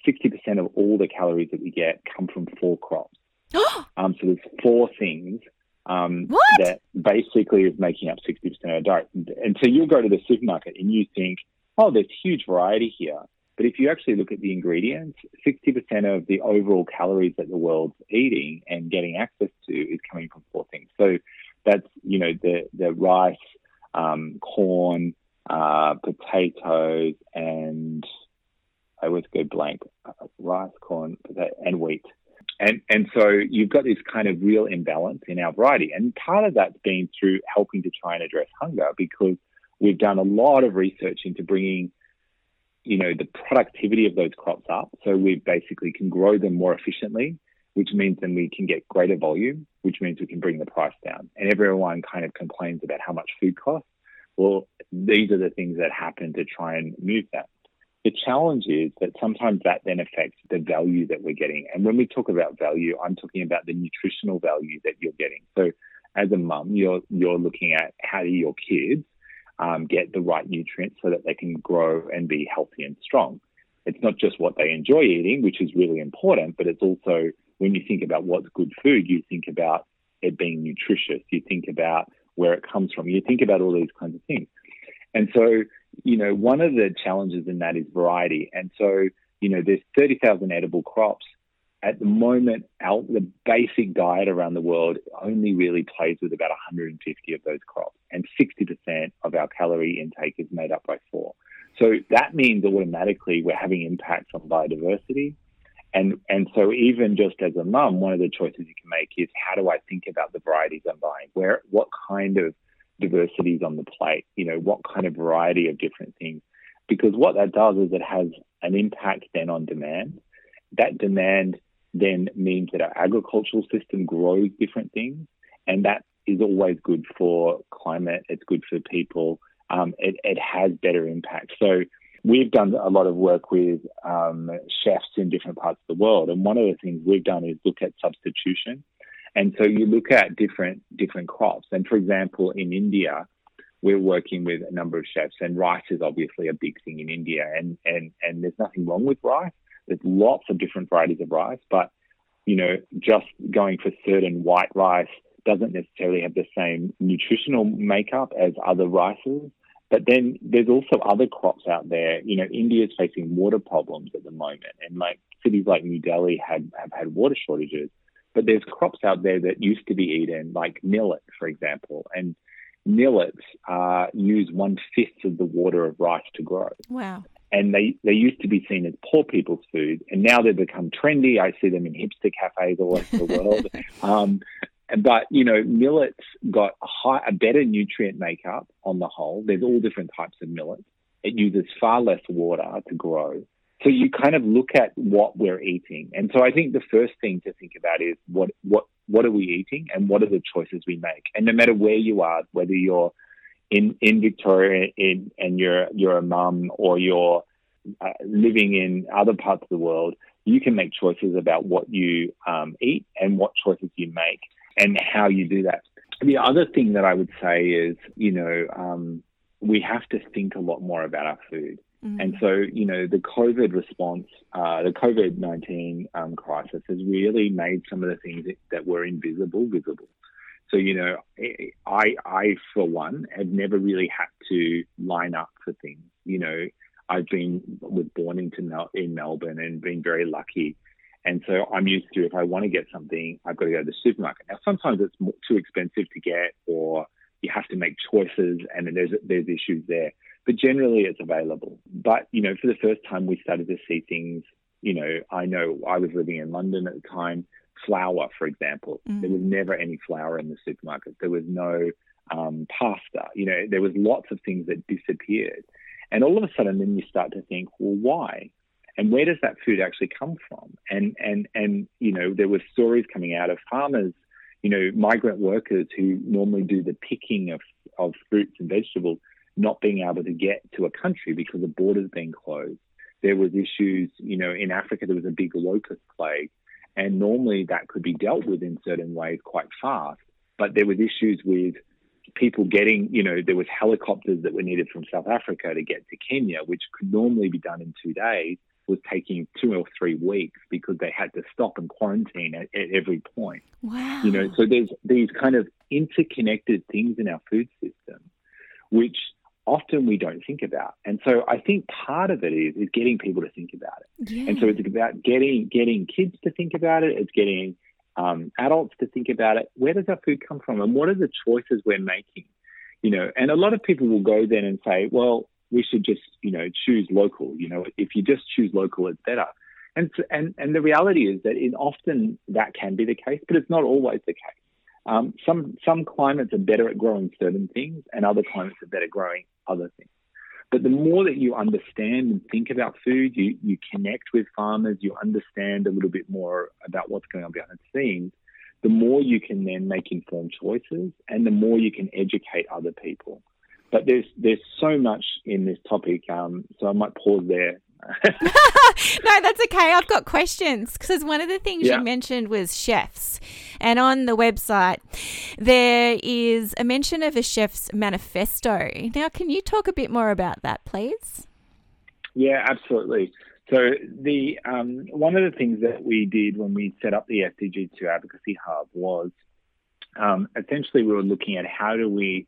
60% 0.07 0.59
of 0.59 0.69
all 0.75 0.97
the 0.97 1.07
calories 1.07 1.49
that 1.51 1.61
we 1.61 1.71
get 1.71 2.01
come 2.15 2.27
from 2.27 2.47
four 2.59 2.77
crops. 2.77 3.17
um, 3.97 4.15
so 4.19 4.27
there's 4.27 4.37
four 4.61 4.89
things 4.97 5.41
um, 5.85 6.27
that 6.59 6.81
basically 6.99 7.63
is 7.63 7.73
making 7.77 8.09
up 8.09 8.17
60% 8.27 8.51
of 8.63 8.69
our 8.69 8.81
diet. 8.81 9.09
And 9.13 9.57
so 9.61 9.69
you'll 9.69 9.87
go 9.87 10.01
to 10.01 10.09
the 10.09 10.21
supermarket 10.27 10.75
and 10.79 10.91
you 10.91 11.05
think, 11.15 11.39
oh, 11.77 11.91
there's 11.91 12.07
huge 12.23 12.45
variety 12.47 12.93
here. 12.97 13.19
But 13.55 13.67
if 13.67 13.77
you 13.77 13.89
actually 13.91 14.15
look 14.15 14.31
at 14.31 14.39
the 14.39 14.51
ingredients, 14.51 15.17
60% 15.45 16.15
of 16.15 16.25
the 16.25 16.41
overall 16.41 16.85
calories 16.85 17.33
that 17.37 17.49
the 17.49 17.57
world's 17.57 17.95
eating 18.09 18.61
and 18.67 18.89
getting 18.89 19.17
access 19.17 19.49
to 19.69 19.73
is 19.75 19.99
coming 20.11 20.29
from 20.29 20.43
four 20.51 20.65
things. 20.71 20.89
So 20.97 21.17
that's, 21.65 21.87
you 22.03 22.19
know, 22.19 22.33
the, 22.41 22.67
the 22.73 22.91
rice, 22.93 23.35
um, 23.93 24.39
corn, 24.41 25.13
uh, 25.47 25.95
potatoes, 26.03 27.13
and 27.35 28.03
I 29.01 29.07
always 29.07 29.25
go 29.33 29.43
blank 29.43 29.81
rice, 30.39 30.71
corn, 30.81 31.17
and 31.63 31.79
wheat. 31.79 32.05
And, 32.59 32.81
and 32.89 33.09
so 33.13 33.27
you've 33.29 33.69
got 33.69 33.83
this 33.83 33.97
kind 34.11 34.27
of 34.27 34.41
real 34.41 34.65
imbalance 34.65 35.21
in 35.27 35.39
our 35.39 35.51
variety. 35.51 35.91
And 35.93 36.15
part 36.15 36.45
of 36.45 36.53
that's 36.53 36.77
been 36.83 37.09
through 37.19 37.41
helping 37.53 37.83
to 37.83 37.89
try 37.89 38.15
and 38.15 38.23
address 38.23 38.47
hunger 38.59 38.89
because 38.97 39.35
we've 39.79 39.97
done 39.97 40.17
a 40.17 40.23
lot 40.23 40.63
of 40.63 40.75
research 40.75 41.21
into 41.25 41.43
bringing 41.43 41.91
you 42.83 42.97
know, 42.97 43.13
the 43.17 43.27
productivity 43.47 44.05
of 44.05 44.15
those 44.15 44.31
crops 44.37 44.65
up. 44.69 44.89
So 45.03 45.15
we 45.15 45.35
basically 45.35 45.93
can 45.93 46.09
grow 46.09 46.37
them 46.37 46.55
more 46.55 46.73
efficiently, 46.73 47.37
which 47.73 47.89
means 47.93 48.17
then 48.19 48.35
we 48.35 48.49
can 48.49 48.65
get 48.65 48.87
greater 48.87 49.17
volume, 49.17 49.67
which 49.81 49.97
means 50.01 50.19
we 50.19 50.27
can 50.27 50.39
bring 50.39 50.59
the 50.59 50.65
price 50.65 50.93
down. 51.05 51.29
And 51.35 51.51
everyone 51.51 52.01
kind 52.01 52.25
of 52.25 52.33
complains 52.33 52.81
about 52.83 52.99
how 53.05 53.13
much 53.13 53.29
food 53.41 53.59
costs. 53.59 53.87
Well, 54.35 54.67
these 54.91 55.31
are 55.31 55.37
the 55.37 55.49
things 55.49 55.77
that 55.77 55.91
happen 55.91 56.33
to 56.33 56.43
try 56.45 56.77
and 56.77 56.95
move 57.01 57.25
that. 57.33 57.47
The 58.03 58.11
challenge 58.25 58.65
is 58.67 58.91
that 58.99 59.11
sometimes 59.21 59.61
that 59.63 59.81
then 59.85 60.01
affects 60.01 60.37
the 60.49 60.59
value 60.59 61.07
that 61.07 61.21
we're 61.21 61.35
getting. 61.35 61.67
And 61.73 61.85
when 61.85 61.95
we 61.95 62.05
talk 62.05 62.27
about 62.27 62.59
value, 62.59 62.97
I'm 63.01 63.15
talking 63.15 63.43
about 63.43 63.65
the 63.65 63.73
nutritional 63.73 64.39
value 64.39 64.81
that 64.83 64.95
you're 64.99 65.13
getting. 65.17 65.43
So 65.57 65.71
as 66.15 66.31
a 66.31 66.37
mum, 66.37 66.75
you're 66.75 66.99
you're 67.09 67.39
looking 67.39 67.73
at 67.73 67.93
how 68.01 68.23
do 68.23 68.29
your 68.29 68.53
kids 68.55 69.05
um, 69.63 69.85
get 69.85 70.11
the 70.11 70.21
right 70.21 70.47
nutrients 70.47 70.97
so 71.01 71.09
that 71.09 71.23
they 71.25 71.33
can 71.33 71.53
grow 71.53 72.07
and 72.09 72.27
be 72.27 72.49
healthy 72.53 72.83
and 72.83 72.97
strong. 73.01 73.39
It's 73.85 74.01
not 74.01 74.17
just 74.17 74.39
what 74.39 74.55
they 74.57 74.71
enjoy 74.71 75.01
eating, 75.03 75.41
which 75.41 75.61
is 75.61 75.73
really 75.75 75.99
important, 75.99 76.57
but 76.57 76.67
it's 76.67 76.81
also 76.81 77.31
when 77.59 77.73
you 77.73 77.83
think 77.87 78.03
about 78.03 78.23
what's 78.25 78.47
good 78.53 78.71
food, 78.81 79.07
you 79.07 79.21
think 79.29 79.45
about 79.47 79.85
it 80.21 80.37
being 80.37 80.63
nutritious. 80.63 81.23
You 81.29 81.41
think 81.47 81.65
about 81.69 82.11
where 82.35 82.53
it 82.53 82.63
comes 82.69 82.91
from. 82.93 83.07
You 83.07 83.21
think 83.21 83.41
about 83.41 83.61
all 83.61 83.73
these 83.73 83.89
kinds 83.97 84.15
of 84.15 84.21
things. 84.23 84.47
And 85.13 85.29
so, 85.33 85.63
you 86.03 86.17
know, 86.17 86.33
one 86.33 86.59
of 86.59 86.73
the 86.73 86.93
challenges 87.03 87.47
in 87.47 87.59
that 87.59 87.77
is 87.77 87.85
variety. 87.93 88.49
And 88.51 88.71
so, 88.77 89.07
you 89.39 89.49
know, 89.49 89.61
there's 89.65 89.81
30,000 89.97 90.51
edible 90.51 90.81
crops 90.81 91.25
at 91.83 91.99
the 91.99 92.05
moment, 92.05 92.65
our, 92.81 93.03
the 93.03 93.27
basic 93.45 93.93
diet 93.93 94.29
around 94.29 94.53
the 94.53 94.61
world 94.61 94.97
only 95.21 95.53
really 95.53 95.85
plays 95.97 96.17
with 96.21 96.31
about 96.31 96.49
150 96.49 97.33
of 97.33 97.41
those 97.45 97.59
crops, 97.67 97.97
and 98.09 98.25
60% 98.39 99.11
of 99.23 99.35
our 99.35 99.49
calorie 99.49 99.99
intake 99.99 100.35
is 100.37 100.47
made 100.49 100.71
up 100.71 100.83
by 100.87 100.97
four. 101.11 101.33
So 101.79 101.95
that 102.09 102.33
means 102.33 102.63
automatically 102.63 103.43
we're 103.43 103.57
having 103.57 103.81
impacts 103.81 104.31
on 104.33 104.41
biodiversity. 104.41 105.35
And, 105.93 106.21
and 106.29 106.49
so 106.55 106.71
even 106.71 107.17
just 107.17 107.35
as 107.41 107.55
a 107.57 107.65
mum, 107.65 107.99
one 107.99 108.13
of 108.13 108.19
the 108.19 108.29
choices 108.29 108.59
you 108.59 108.75
can 108.81 108.89
make 108.89 109.09
is 109.17 109.27
how 109.35 109.61
do 109.61 109.69
I 109.69 109.79
think 109.89 110.03
about 110.09 110.31
the 110.31 110.39
varieties 110.39 110.83
I'm 110.89 110.99
buying? 110.99 111.27
Where, 111.33 111.61
what 111.69 111.89
kind 112.07 112.37
of 112.37 112.55
diversity 113.01 113.55
is 113.55 113.61
on 113.61 113.75
the 113.75 113.83
plate? 113.83 114.25
You 114.37 114.45
know, 114.45 114.57
what 114.57 114.79
kind 114.83 115.05
of 115.05 115.15
variety 115.15 115.67
of 115.67 115.77
different 115.77 116.15
things? 116.17 116.41
Because 116.87 117.13
what 117.13 117.35
that 117.35 117.51
does 117.51 117.75
is 117.75 117.91
it 117.91 118.01
has 118.01 118.27
an 118.61 118.75
impact 118.75 119.25
then 119.33 119.49
on 119.49 119.65
demand. 119.65 120.21
That 120.77 120.97
demand 120.97 121.59
then 121.93 122.29
means 122.35 122.69
that 122.71 122.81
our 122.81 122.93
agricultural 122.95 123.65
system 123.71 124.05
grows 124.05 124.49
different 124.59 124.91
things, 124.93 125.27
and 125.67 125.85
that 125.85 126.03
is 126.25 126.41
always 126.41 126.77
good 126.83 127.05
for 127.17 127.61
climate. 127.71 128.23
It's 128.29 128.43
good 128.47 128.63
for 128.69 128.79
people. 128.79 129.39
Um, 129.69 129.93
it, 129.97 130.15
it, 130.23 130.37
has 130.39 130.71
better 130.81 131.07
impact. 131.07 131.53
So 131.59 131.83
we've 132.23 132.51
done 132.51 132.73
a 132.75 132.89
lot 132.89 133.07
of 133.07 133.15
work 133.15 133.51
with 133.51 133.81
um, 134.05 134.51
chefs 134.83 135.05
in 135.17 135.29
different 135.29 135.57
parts 135.57 135.79
of 135.87 135.97
the 135.97 136.01
world, 136.01 136.29
and 136.29 136.43
one 136.43 136.57
of 136.57 136.65
the 136.65 136.77
things 136.81 137.01
we've 137.05 137.23
done 137.23 137.43
is 137.45 137.57
look 137.65 137.81
at 137.81 137.93
substitution. 138.01 138.83
And 139.35 139.55
so 139.57 139.67
you 139.67 139.85
look 139.85 140.11
at 140.11 140.35
different 140.35 140.83
different 140.95 141.27
crops. 141.27 141.67
And 141.71 141.87
for 141.87 141.95
example, 141.95 142.51
in 142.51 142.71
India, 142.71 143.27
we're 143.81 143.99
working 143.99 144.43
with 144.43 144.61
a 144.67 144.73
number 144.73 144.99
of 144.99 145.05
chefs, 145.11 145.35
and 145.41 145.57
rice 145.57 145.83
is 145.89 146.01
obviously 146.01 146.47
a 146.47 146.53
big 146.53 146.75
thing 146.85 146.99
in 146.99 147.09
India. 147.09 147.45
And 147.55 147.77
and 147.85 148.11
and 148.21 148.43
there's 148.43 148.53
nothing 148.59 148.85
wrong 148.85 149.05
with 149.05 149.17
rice. 149.23 149.51
There's 149.87 149.99
lots 150.03 150.45
of 150.49 150.57
different 150.57 150.89
varieties 150.89 151.21
of 151.21 151.31
rice, 151.31 151.59
but 151.69 151.91
you 152.45 152.55
know, 152.55 152.75
just 152.99 153.25
going 153.51 153.77
for 153.81 153.91
certain 154.05 154.43
white 154.43 154.69
rice 154.75 155.07
doesn't 155.45 155.73
necessarily 155.73 156.21
have 156.21 156.33
the 156.33 156.45
same 156.57 156.93
nutritional 156.99 157.65
makeup 157.65 158.33
as 158.39 158.53
other 158.65 158.87
rices. 158.87 159.51
But 159.89 160.03
then 160.07 160.37
there's 160.41 160.69
also 160.69 160.99
other 161.03 161.27
crops 161.27 161.63
out 161.69 161.87
there. 161.87 162.21
You 162.21 162.37
know, 162.37 162.45
India 162.51 162.85
is 162.85 162.91
facing 162.97 163.35
water 163.35 163.59
problems 163.59 164.11
at 164.15 164.23
the 164.23 164.31
moment, 164.31 164.63
and 164.87 164.97
like 164.97 165.19
cities 165.43 165.65
like 165.67 165.83
New 165.83 165.99
Delhi 165.99 166.41
had 166.45 166.71
have 166.77 166.91
had 166.91 167.13
water 167.13 167.35
shortages. 167.35 167.89
But 168.33 168.47
there's 168.47 168.63
crops 168.63 168.99
out 169.03 169.21
there 169.21 169.39
that 169.41 169.61
used 169.61 169.85
to 169.87 169.93
be 169.93 170.05
eaten, 170.05 170.53
like 170.53 170.79
millet, 170.81 171.21
for 171.37 171.47
example, 171.47 172.07
and 172.15 172.35
millets 172.85 173.37
uh, 173.69 174.07
use 174.13 174.49
one 174.51 174.77
fifth 174.95 175.23
of 175.25 175.37
the 175.37 175.45
water 175.45 175.85
of 175.85 175.95
rice 175.99 176.23
to 176.35 176.41
grow. 176.41 176.69
Wow 176.89 177.23
and 177.53 177.71
they, 177.71 177.95
they 178.03 178.13
used 178.13 178.41
to 178.41 178.47
be 178.47 178.65
seen 178.67 178.87
as 178.87 178.93
poor 179.09 179.23
people's 179.23 179.63
food, 179.71 180.03
and 180.09 180.23
now 180.23 180.41
they've 180.41 180.55
become 180.55 180.89
trendy. 180.89 181.39
I 181.39 181.53
see 181.61 181.69
them 181.69 181.85
in 181.85 181.93
hipster 181.93 182.31
cafes 182.33 182.77
all 182.79 182.97
over 182.97 183.17
the 183.17 183.25
world. 183.25 183.67
Um, 184.01 184.41
but 184.97 185.27
you 185.29 185.43
know, 185.45 185.63
millets 185.63 186.25
got 186.49 186.71
a, 186.81 186.87
high, 186.87 187.21
a 187.27 187.31
better 187.31 187.63
nutrient 187.63 188.19
makeup 188.19 188.67
on 188.83 188.99
the 188.99 189.07
whole. 189.07 189.43
There's 189.45 189.63
all 189.63 189.79
different 189.79 190.11
types 190.15 190.35
of 190.41 190.49
millets. 190.49 190.83
It 191.23 191.37
uses 191.37 191.65
far 191.79 192.01
less 192.01 192.19
water 192.27 192.81
to 192.89 192.95
grow. 192.95 193.43
So 193.83 193.89
you 193.89 194.09
kind 194.09 194.35
of 194.35 194.43
look 194.43 194.69
at 194.75 194.91
what 194.95 195.37
we're 195.37 195.61
eating, 195.61 196.11
and 196.13 196.31
so 196.33 196.43
I 196.43 196.51
think 196.51 196.73
the 196.73 196.81
first 196.91 197.13
thing 197.21 197.41
to 197.45 197.53
think 197.53 197.73
about 197.77 198.01
is 198.01 198.17
what 198.27 198.49
what 198.63 198.85
what 199.07 199.25
are 199.25 199.31
we 199.31 199.43
eating, 199.43 199.87
and 199.93 200.09
what 200.09 200.23
are 200.23 200.29
the 200.29 200.41
choices 200.53 200.83
we 200.87 200.97
make. 200.97 201.25
And 201.35 201.45
no 201.45 201.53
matter 201.53 201.73
where 201.73 201.95
you 201.95 202.21
are, 202.21 202.43
whether 202.51 202.73
you're 202.73 203.13
in 203.73 203.95
in 204.01 204.21
Victoria 204.21 204.91
in, 204.95 205.31
and 205.37 205.59
you're 205.59 205.87
you're 205.93 206.17
a 206.17 206.21
mum 206.21 206.71
or 206.77 206.99
you're 206.99 207.43
uh, 207.99 208.09
living 208.23 208.75
in 208.75 209.07
other 209.13 209.33
parts 209.33 209.63
of 209.63 209.69
the 209.69 209.77
world, 209.77 210.13
you 210.45 210.61
can 210.61 210.75
make 210.75 210.91
choices 210.93 211.35
about 211.35 211.65
what 211.65 211.89
you 211.89 212.33
um, 212.45 212.75
eat 212.79 213.05
and 213.19 213.37
what 213.37 213.51
choices 213.65 213.89
you 213.95 214.11
make 214.13 214.41
and 214.77 214.97
how 215.01 215.27
you 215.27 215.47
do 215.47 215.63
that. 215.63 215.81
The 216.21 216.37
other 216.37 216.65
thing 216.65 216.93
that 216.93 217.03
I 217.03 217.15
would 217.15 217.31
say 217.41 217.65
is, 217.65 217.97
you 218.15 218.31
know, 218.31 218.67
um, 218.75 219.23
we 219.59 219.81
have 219.81 220.07
to 220.09 220.19
think 220.33 220.53
a 220.55 220.59
lot 220.59 220.81
more 220.81 221.03
about 221.03 221.25
our 221.25 221.39
food. 221.49 221.79
Mm. 222.05 222.21
And 222.21 222.35
so, 222.39 222.51
you 222.51 222.85
know, 222.85 223.07
the 223.07 223.17
COVID 223.17 223.73
response, 223.73 224.27
uh, 224.53 224.83
the 224.83 224.91
COVID 224.91 225.37
19 225.37 226.09
um, 226.13 226.35
crisis 226.35 226.83
has 226.87 226.99
really 227.03 227.49
made 227.49 227.81
some 227.89 228.03
of 228.03 228.09
the 228.09 228.17
things 228.17 228.45
that 228.71 228.85
were 228.85 229.03
invisible 229.03 229.65
visible. 229.67 230.07
So, 230.73 230.79
you 230.79 230.95
know, 230.95 231.17
I, 231.85 232.15
I, 232.25 232.55
for 232.73 232.87
one, 232.87 233.27
have 233.35 233.47
never 233.47 233.77
really 233.77 234.09
had 234.15 234.25
to 234.49 234.83
line 234.97 235.35
up 235.35 235.49
for 235.63 235.73
things. 235.73 236.01
You 236.25 236.39
know, 236.39 236.65
I've 237.07 237.27
been 237.27 237.61
was 237.79 238.07
born 238.15 238.39
into 238.39 238.63
Mel- 238.63 238.89
in 238.93 239.13
Melbourne 239.13 239.59
and 239.59 239.79
been 239.79 240.01
very 240.01 240.25
lucky. 240.25 240.75
And 241.25 241.43
so 241.47 241.65
I'm 241.73 241.87
used 241.87 242.07
to 242.15 242.25
if 242.25 242.33
I 242.33 242.43
want 242.43 242.63
to 242.63 242.69
get 242.69 242.87
something, 242.91 243.39
I've 243.45 243.55
got 243.55 243.65
to 243.65 243.71
go 243.71 243.79
to 243.79 243.85
the 243.85 243.93
supermarket. 244.03 244.47
Now, 244.49 244.57
sometimes 244.65 244.99
it's 244.99 245.15
more, 245.19 245.33
too 245.47 245.57
expensive 245.57 246.09
to 246.11 246.19
get, 246.19 246.53
or 246.65 247.05
you 247.41 247.51
have 247.53 247.67
to 247.67 247.77
make 247.77 247.95
choices, 248.11 248.59
and 248.75 248.87
there's 248.95 249.11
there's 249.23 249.47
issues 249.47 249.83
there 249.87 250.11
but 250.45 250.55
generally 250.55 251.01
it's 251.01 251.19
available. 251.21 251.79
But, 251.93 252.27
you 252.31 252.41
know, 252.41 252.55
for 252.59 252.67
the 252.67 252.75
first 252.81 253.01
time, 253.09 253.25
we 253.25 253.39
started 253.43 253.67
to 253.67 253.77
see 253.87 254.03
things, 254.07 254.43
you 254.81 254.93
know, 254.93 255.19
I 255.31 255.45
know 255.45 255.79
I 255.87 255.97
was 255.97 256.11
living 256.13 256.37
in 256.37 256.51
London 256.51 256.87
at 256.87 256.95
the 256.95 257.07
time, 257.07 257.45
flour, 257.85 258.29
for 258.37 258.47
example. 258.47 259.01
Mm. 259.07 259.21
There 259.21 259.29
was 259.29 259.41
never 259.41 259.73
any 259.73 259.99
flour 260.05 260.39
in 260.39 260.49
the 260.49 260.57
supermarket. 260.65 261.15
There 261.19 261.29
was 261.29 261.43
no 261.47 261.91
um, 262.31 262.67
pasta. 262.69 263.29
You 263.35 263.45
know, 263.45 263.65
there 263.69 263.81
was 263.81 263.93
lots 263.95 264.27
of 264.31 264.39
things 264.45 264.67
that 264.67 264.85
disappeared. 264.87 265.65
And 266.11 266.23
all 266.23 266.37
of 266.37 266.43
a 266.43 266.49
sudden, 266.55 266.79
then 266.79 266.95
you 266.95 267.03
start 267.09 267.31
to 267.33 267.41
think, 267.43 267.69
well, 267.79 267.95
why? 267.95 268.49
And 268.97 269.11
where 269.11 269.25
does 269.25 269.37
that 269.41 269.55
food 269.65 269.81
actually 269.81 270.09
come 270.17 270.35
from? 270.47 270.75
And 270.89 271.15
and 271.19 271.47
and 271.55 271.87
you 271.99 272.11
know, 272.11 272.33
there 272.33 272.47
were 272.47 272.61
stories 272.71 273.05
coming 273.11 273.33
out 273.33 273.49
of 273.49 273.57
farmers, 273.69 274.13
you 274.61 274.69
know, 274.69 274.91
migrant 274.95 275.39
workers 275.39 275.87
who 275.97 276.19
normally 276.23 276.61
do 276.61 276.83
the 276.83 276.93
picking 276.93 277.51
of 277.51 277.61
of 277.97 278.13
fruits 278.29 278.53
and 278.59 278.69
vegetables 278.69 279.17
not 279.55 279.81
being 279.81 280.07
able 280.07 280.23
to 280.23 280.33
get 280.33 280.61
to 280.75 280.85
a 280.85 280.91
country 280.91 281.33
because 281.33 281.61
the 281.61 281.67
borders 281.67 282.09
being 282.11 282.31
closed. 282.31 282.79
There 283.21 283.35
was 283.35 283.51
issues, 283.53 284.11
you 284.17 284.37
know, 284.37 284.51
in 284.51 284.71
Africa 284.71 285.05
there 285.05 285.15
was 285.15 285.25
a 285.25 285.31
big 285.31 285.55
locust 285.55 286.01
plague, 286.17 286.51
and 286.95 287.19
normally 287.19 287.65
that 287.69 287.87
could 287.87 288.03
be 288.03 288.13
dealt 288.13 288.45
with 288.45 288.61
in 288.61 288.79
certain 288.85 289.13
ways 289.13 289.39
quite 289.43 289.67
fast. 289.81 290.19
But 290.57 290.73
there 290.75 290.85
was 290.85 290.99
issues 290.99 291.41
with 291.43 291.75
people 292.35 292.65
getting, 292.65 293.09
you 293.11 293.23
know, 293.23 293.41
there 293.45 293.55
was 293.55 293.67
helicopters 293.67 294.43
that 294.43 294.53
were 294.53 294.61
needed 294.61 294.89
from 294.91 295.03
South 295.11 295.27
Africa 295.27 295.73
to 295.73 295.81
get 295.81 296.07
to 296.09 296.17
Kenya, 296.17 296.59
which 296.65 296.83
could 296.97 297.11
normally 297.11 297.49
be 297.49 297.57
done 297.59 297.81
in 297.81 297.93
two 298.03 298.13
days, 298.13 298.57
was 298.87 298.99
taking 299.09 299.47
two 299.61 299.73
or 299.73 299.85
three 299.97 300.15
weeks 300.15 300.59
because 300.69 300.97
they 300.99 301.13
had 301.15 301.33
to 301.33 301.43
stop 301.53 301.77
and 301.77 301.89
quarantine 301.89 302.53
at, 302.55 302.67
at 302.75 302.89
every 302.93 303.21
point. 303.35 303.63
Wow. 303.81 304.21
You 304.23 304.31
know, 304.31 304.51
so 304.55 304.65
there's 304.65 304.89
these 305.03 305.29
kind 305.39 305.55
of 305.55 305.67
interconnected 305.89 306.83
things 306.91 307.17
in 307.17 307.27
our 307.27 307.41
food 307.49 307.69
system, 307.81 308.19
which 308.89 309.17
often 309.65 310.05
we 310.05 310.17
don't 310.17 310.43
think 310.45 310.61
about. 310.61 310.95
And 311.05 311.19
so 311.23 311.43
I 311.47 311.59
think 311.59 311.85
part 311.87 312.31
of 312.31 312.43
it 312.43 312.53
is 312.53 312.75
is 312.75 312.89
getting 312.93 313.17
people 313.17 313.41
to 313.43 313.49
think 313.49 313.71
about 313.73 314.01
it. 314.01 314.31
Yeah. 314.31 314.49
And 314.49 314.59
so 314.59 314.67
it's 314.67 314.79
about 314.85 315.23
getting 315.23 315.69
getting 315.71 316.05
kids 316.05 316.35
to 316.43 316.51
think 316.51 316.73
about 316.75 317.03
it. 317.03 317.17
It's 317.17 317.31
getting 317.31 317.75
um, 318.17 318.51
adults 318.59 318.95
to 318.99 319.07
think 319.07 319.29
about 319.29 319.57
it. 319.57 319.69
Where 319.75 319.93
does 319.93 320.05
our 320.07 320.19
food 320.23 320.41
come 320.47 320.59
from, 320.59 320.81
and 320.81 320.93
what 320.93 321.09
are 321.09 321.15
the 321.15 321.29
choices 321.45 321.81
we're 321.85 321.99
making? 321.99 322.45
You 323.01 323.11
know, 323.11 323.31
and 323.35 323.51
a 323.51 323.55
lot 323.55 323.73
of 323.73 323.83
people 323.83 324.07
will 324.07 324.21
go 324.21 324.45
then 324.45 324.63
and 324.63 324.79
say, 324.85 325.09
well, 325.11 325.49
we 325.71 325.83
should 325.83 326.03
just 326.03 326.21
you 326.41 326.51
know 326.51 326.67
choose 326.85 327.07
local. 327.09 327.53
You 327.57 327.69
know, 327.69 327.85
if 327.97 328.15
you 328.15 328.21
just 328.21 328.43
choose 328.55 328.71
local, 328.73 329.07
it's 329.07 329.21
better. 329.25 329.47
And 329.95 330.11
and 330.29 330.55
and 330.57 330.75
the 330.75 330.81
reality 330.81 331.27
is 331.27 331.43
that 331.43 331.55
in 331.55 331.75
often 331.75 332.37
that 332.49 332.73
can 332.73 332.95
be 332.95 333.05
the 333.05 333.15
case, 333.15 333.41
but 333.47 333.57
it's 333.57 333.69
not 333.69 333.83
always 333.83 334.21
the 334.25 334.33
case. 334.33 334.61
Um, 335.05 335.33
some 335.45 335.77
some 335.85 336.05
climates 336.05 336.53
are 336.53 336.57
better 336.57 336.89
at 336.89 336.97
growing 336.97 337.31
certain 337.39 337.69
things, 337.73 338.03
and 338.11 338.25
other 338.25 338.41
climates 338.53 338.81
are 338.81 338.87
better 338.87 339.07
growing 339.09 339.43
other 339.67 339.91
things. 339.97 340.09
But 340.71 340.81
the 340.81 340.89
more 340.89 341.25
that 341.25 341.37
you 341.37 341.53
understand 341.53 342.31
and 342.31 342.41
think 342.51 342.71
about 342.71 342.95
food, 343.03 343.35
you, 343.35 343.57
you 343.63 343.77
connect 343.91 344.33
with 344.33 344.47
farmers, 344.55 344.97
you 345.01 345.15
understand 345.21 345.85
a 345.85 345.91
little 345.91 346.09
bit 346.09 346.29
more 346.29 346.69
about 346.85 347.11
what's 347.11 347.27
going 347.27 347.45
on 347.45 347.51
behind 347.51 347.77
the 347.77 347.99
scenes, 347.99 348.31
the 348.81 348.89
more 348.89 349.21
you 349.21 349.39
can 349.39 349.65
then 349.65 349.87
make 349.87 350.11
informed 350.11 350.51
choices 350.59 351.11
and 351.29 351.45
the 351.45 351.51
more 351.51 351.77
you 351.77 351.91
can 351.91 352.09
educate 352.13 352.65
other 352.73 352.91
people. 352.91 353.41
But 353.91 354.07
there's 354.07 354.25
there's 354.35 354.59
so 354.79 354.97
much 354.97 355.23
in 355.45 355.65
this 355.65 355.77
topic, 355.87 356.23
um, 356.29 356.65
so 356.79 356.87
I 356.87 356.93
might 356.93 357.13
pause 357.13 357.43
there 357.47 357.79
no, 358.31 359.41
that's 359.41 359.61
okay. 359.65 359.93
I've 359.93 360.07
got 360.07 360.25
questions 360.25 360.97
because 360.97 361.23
one 361.23 361.41
of 361.41 361.49
the 361.49 361.59
things 361.59 361.87
yeah. 361.87 361.97
you 361.97 362.03
mentioned 362.03 362.47
was 362.47 362.77
chefs. 362.77 363.39
And 363.79 363.99
on 363.99 364.25
the 364.25 364.35
website, 364.35 364.97
there 365.57 366.19
is 366.23 366.73
a 366.77 366.83
mention 366.83 367.23
of 367.23 367.35
a 367.35 367.43
chef's 367.43 367.91
manifesto. 367.93 368.89
Now, 369.15 369.29
can 369.29 369.49
you 369.49 369.61
talk 369.61 369.87
a 369.87 369.93
bit 369.93 370.09
more 370.09 370.31
about 370.31 370.61
that, 370.61 370.85
please? 370.85 371.47
Yeah, 372.33 372.65
absolutely. 372.67 373.31
So, 373.69 373.91
the 374.21 374.59
um, 374.65 375.07
one 375.11 375.35
of 375.35 375.49
the 375.49 375.57
things 375.57 375.81
that 375.81 376.03
we 376.03 376.25
did 376.25 376.57
when 376.57 376.73
we 376.73 376.95
set 377.01 377.13
up 377.13 377.27
the 377.27 377.41
SDG2 377.41 378.07
Advocacy 378.13 378.57
Hub 378.65 378.87
was 378.93 379.31
um, 380.19 380.47
essentially 380.55 381.03
we 381.03 381.13
were 381.13 381.23
looking 381.23 381.57
at 381.57 381.65
how 381.65 381.95
do 381.95 382.09
we 382.09 382.45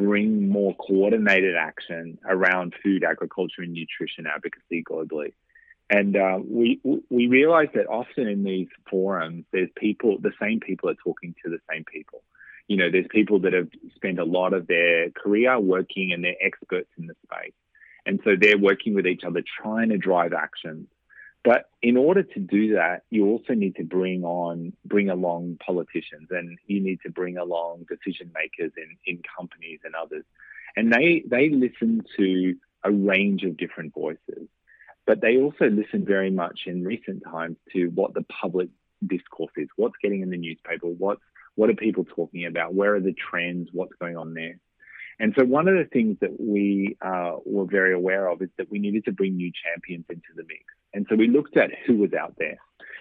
bring 0.00 0.48
more 0.48 0.74
coordinated 0.76 1.56
action 1.56 2.18
around 2.26 2.74
food, 2.82 3.04
agriculture, 3.04 3.62
and 3.62 3.72
nutrition 3.72 4.26
advocacy 4.26 4.82
globally. 4.82 5.32
And 5.88 6.16
uh, 6.16 6.38
we 6.42 6.80
we 7.10 7.26
realize 7.26 7.68
that 7.74 7.88
often 7.88 8.28
in 8.28 8.44
these 8.44 8.68
forums, 8.88 9.44
there's 9.52 9.70
people, 9.76 10.18
the 10.20 10.32
same 10.40 10.60
people 10.60 10.88
are 10.88 10.94
talking 10.94 11.34
to 11.44 11.50
the 11.50 11.58
same 11.70 11.84
people. 11.84 12.22
You 12.68 12.76
know, 12.76 12.90
there's 12.90 13.08
people 13.10 13.40
that 13.40 13.52
have 13.52 13.68
spent 13.96 14.20
a 14.20 14.24
lot 14.24 14.52
of 14.52 14.68
their 14.68 15.10
career 15.10 15.58
working 15.58 16.12
and 16.12 16.22
they're 16.22 16.36
experts 16.40 16.88
in 16.96 17.08
the 17.08 17.14
space. 17.24 17.52
And 18.06 18.20
so 18.24 18.36
they're 18.40 18.56
working 18.58 18.94
with 18.94 19.06
each 19.06 19.24
other, 19.24 19.42
trying 19.60 19.88
to 19.88 19.98
drive 19.98 20.32
actions 20.32 20.86
but 21.42 21.70
in 21.80 21.96
order 21.96 22.22
to 22.22 22.40
do 22.40 22.74
that, 22.74 23.04
you 23.08 23.26
also 23.26 23.54
need 23.54 23.76
to 23.76 23.84
bring 23.84 24.24
on, 24.24 24.74
bring 24.84 25.08
along 25.08 25.58
politicians, 25.64 26.28
and 26.30 26.58
you 26.66 26.80
need 26.80 27.00
to 27.02 27.10
bring 27.10 27.38
along 27.38 27.86
decision 27.88 28.30
makers 28.34 28.72
in, 28.76 28.96
in 29.06 29.22
companies 29.36 29.80
and 29.84 29.94
others. 29.94 30.24
And 30.76 30.92
they 30.92 31.24
they 31.26 31.48
listen 31.48 32.04
to 32.16 32.56
a 32.84 32.90
range 32.90 33.42
of 33.44 33.56
different 33.56 33.94
voices, 33.94 34.48
but 35.06 35.20
they 35.20 35.38
also 35.38 35.70
listen 35.70 36.04
very 36.04 36.30
much 36.30 36.60
in 36.66 36.84
recent 36.84 37.24
times 37.24 37.56
to 37.72 37.86
what 37.88 38.14
the 38.14 38.24
public 38.24 38.68
discourse 39.06 39.52
is, 39.56 39.68
what's 39.76 39.96
getting 40.02 40.20
in 40.20 40.30
the 40.30 40.36
newspaper, 40.36 40.86
what's 40.86 41.22
what 41.54 41.70
are 41.70 41.74
people 41.74 42.04
talking 42.04 42.44
about, 42.44 42.74
where 42.74 42.94
are 42.94 43.00
the 43.00 43.14
trends, 43.14 43.70
what's 43.72 43.94
going 43.98 44.16
on 44.16 44.34
there. 44.34 44.58
And 45.20 45.34
so 45.38 45.44
one 45.44 45.68
of 45.68 45.74
the 45.74 45.84
things 45.84 46.16
that 46.22 46.40
we 46.40 46.96
uh, 47.02 47.36
were 47.44 47.66
very 47.66 47.92
aware 47.92 48.28
of 48.28 48.40
is 48.40 48.48
that 48.56 48.70
we 48.70 48.78
needed 48.78 49.04
to 49.04 49.12
bring 49.12 49.36
new 49.36 49.52
champions 49.64 50.06
into 50.08 50.28
the 50.34 50.42
mix. 50.44 50.64
And 50.94 51.06
so 51.08 51.14
we 51.14 51.28
looked 51.28 51.58
at 51.58 51.70
who 51.86 51.98
was 51.98 52.14
out 52.14 52.34
there. 52.38 52.56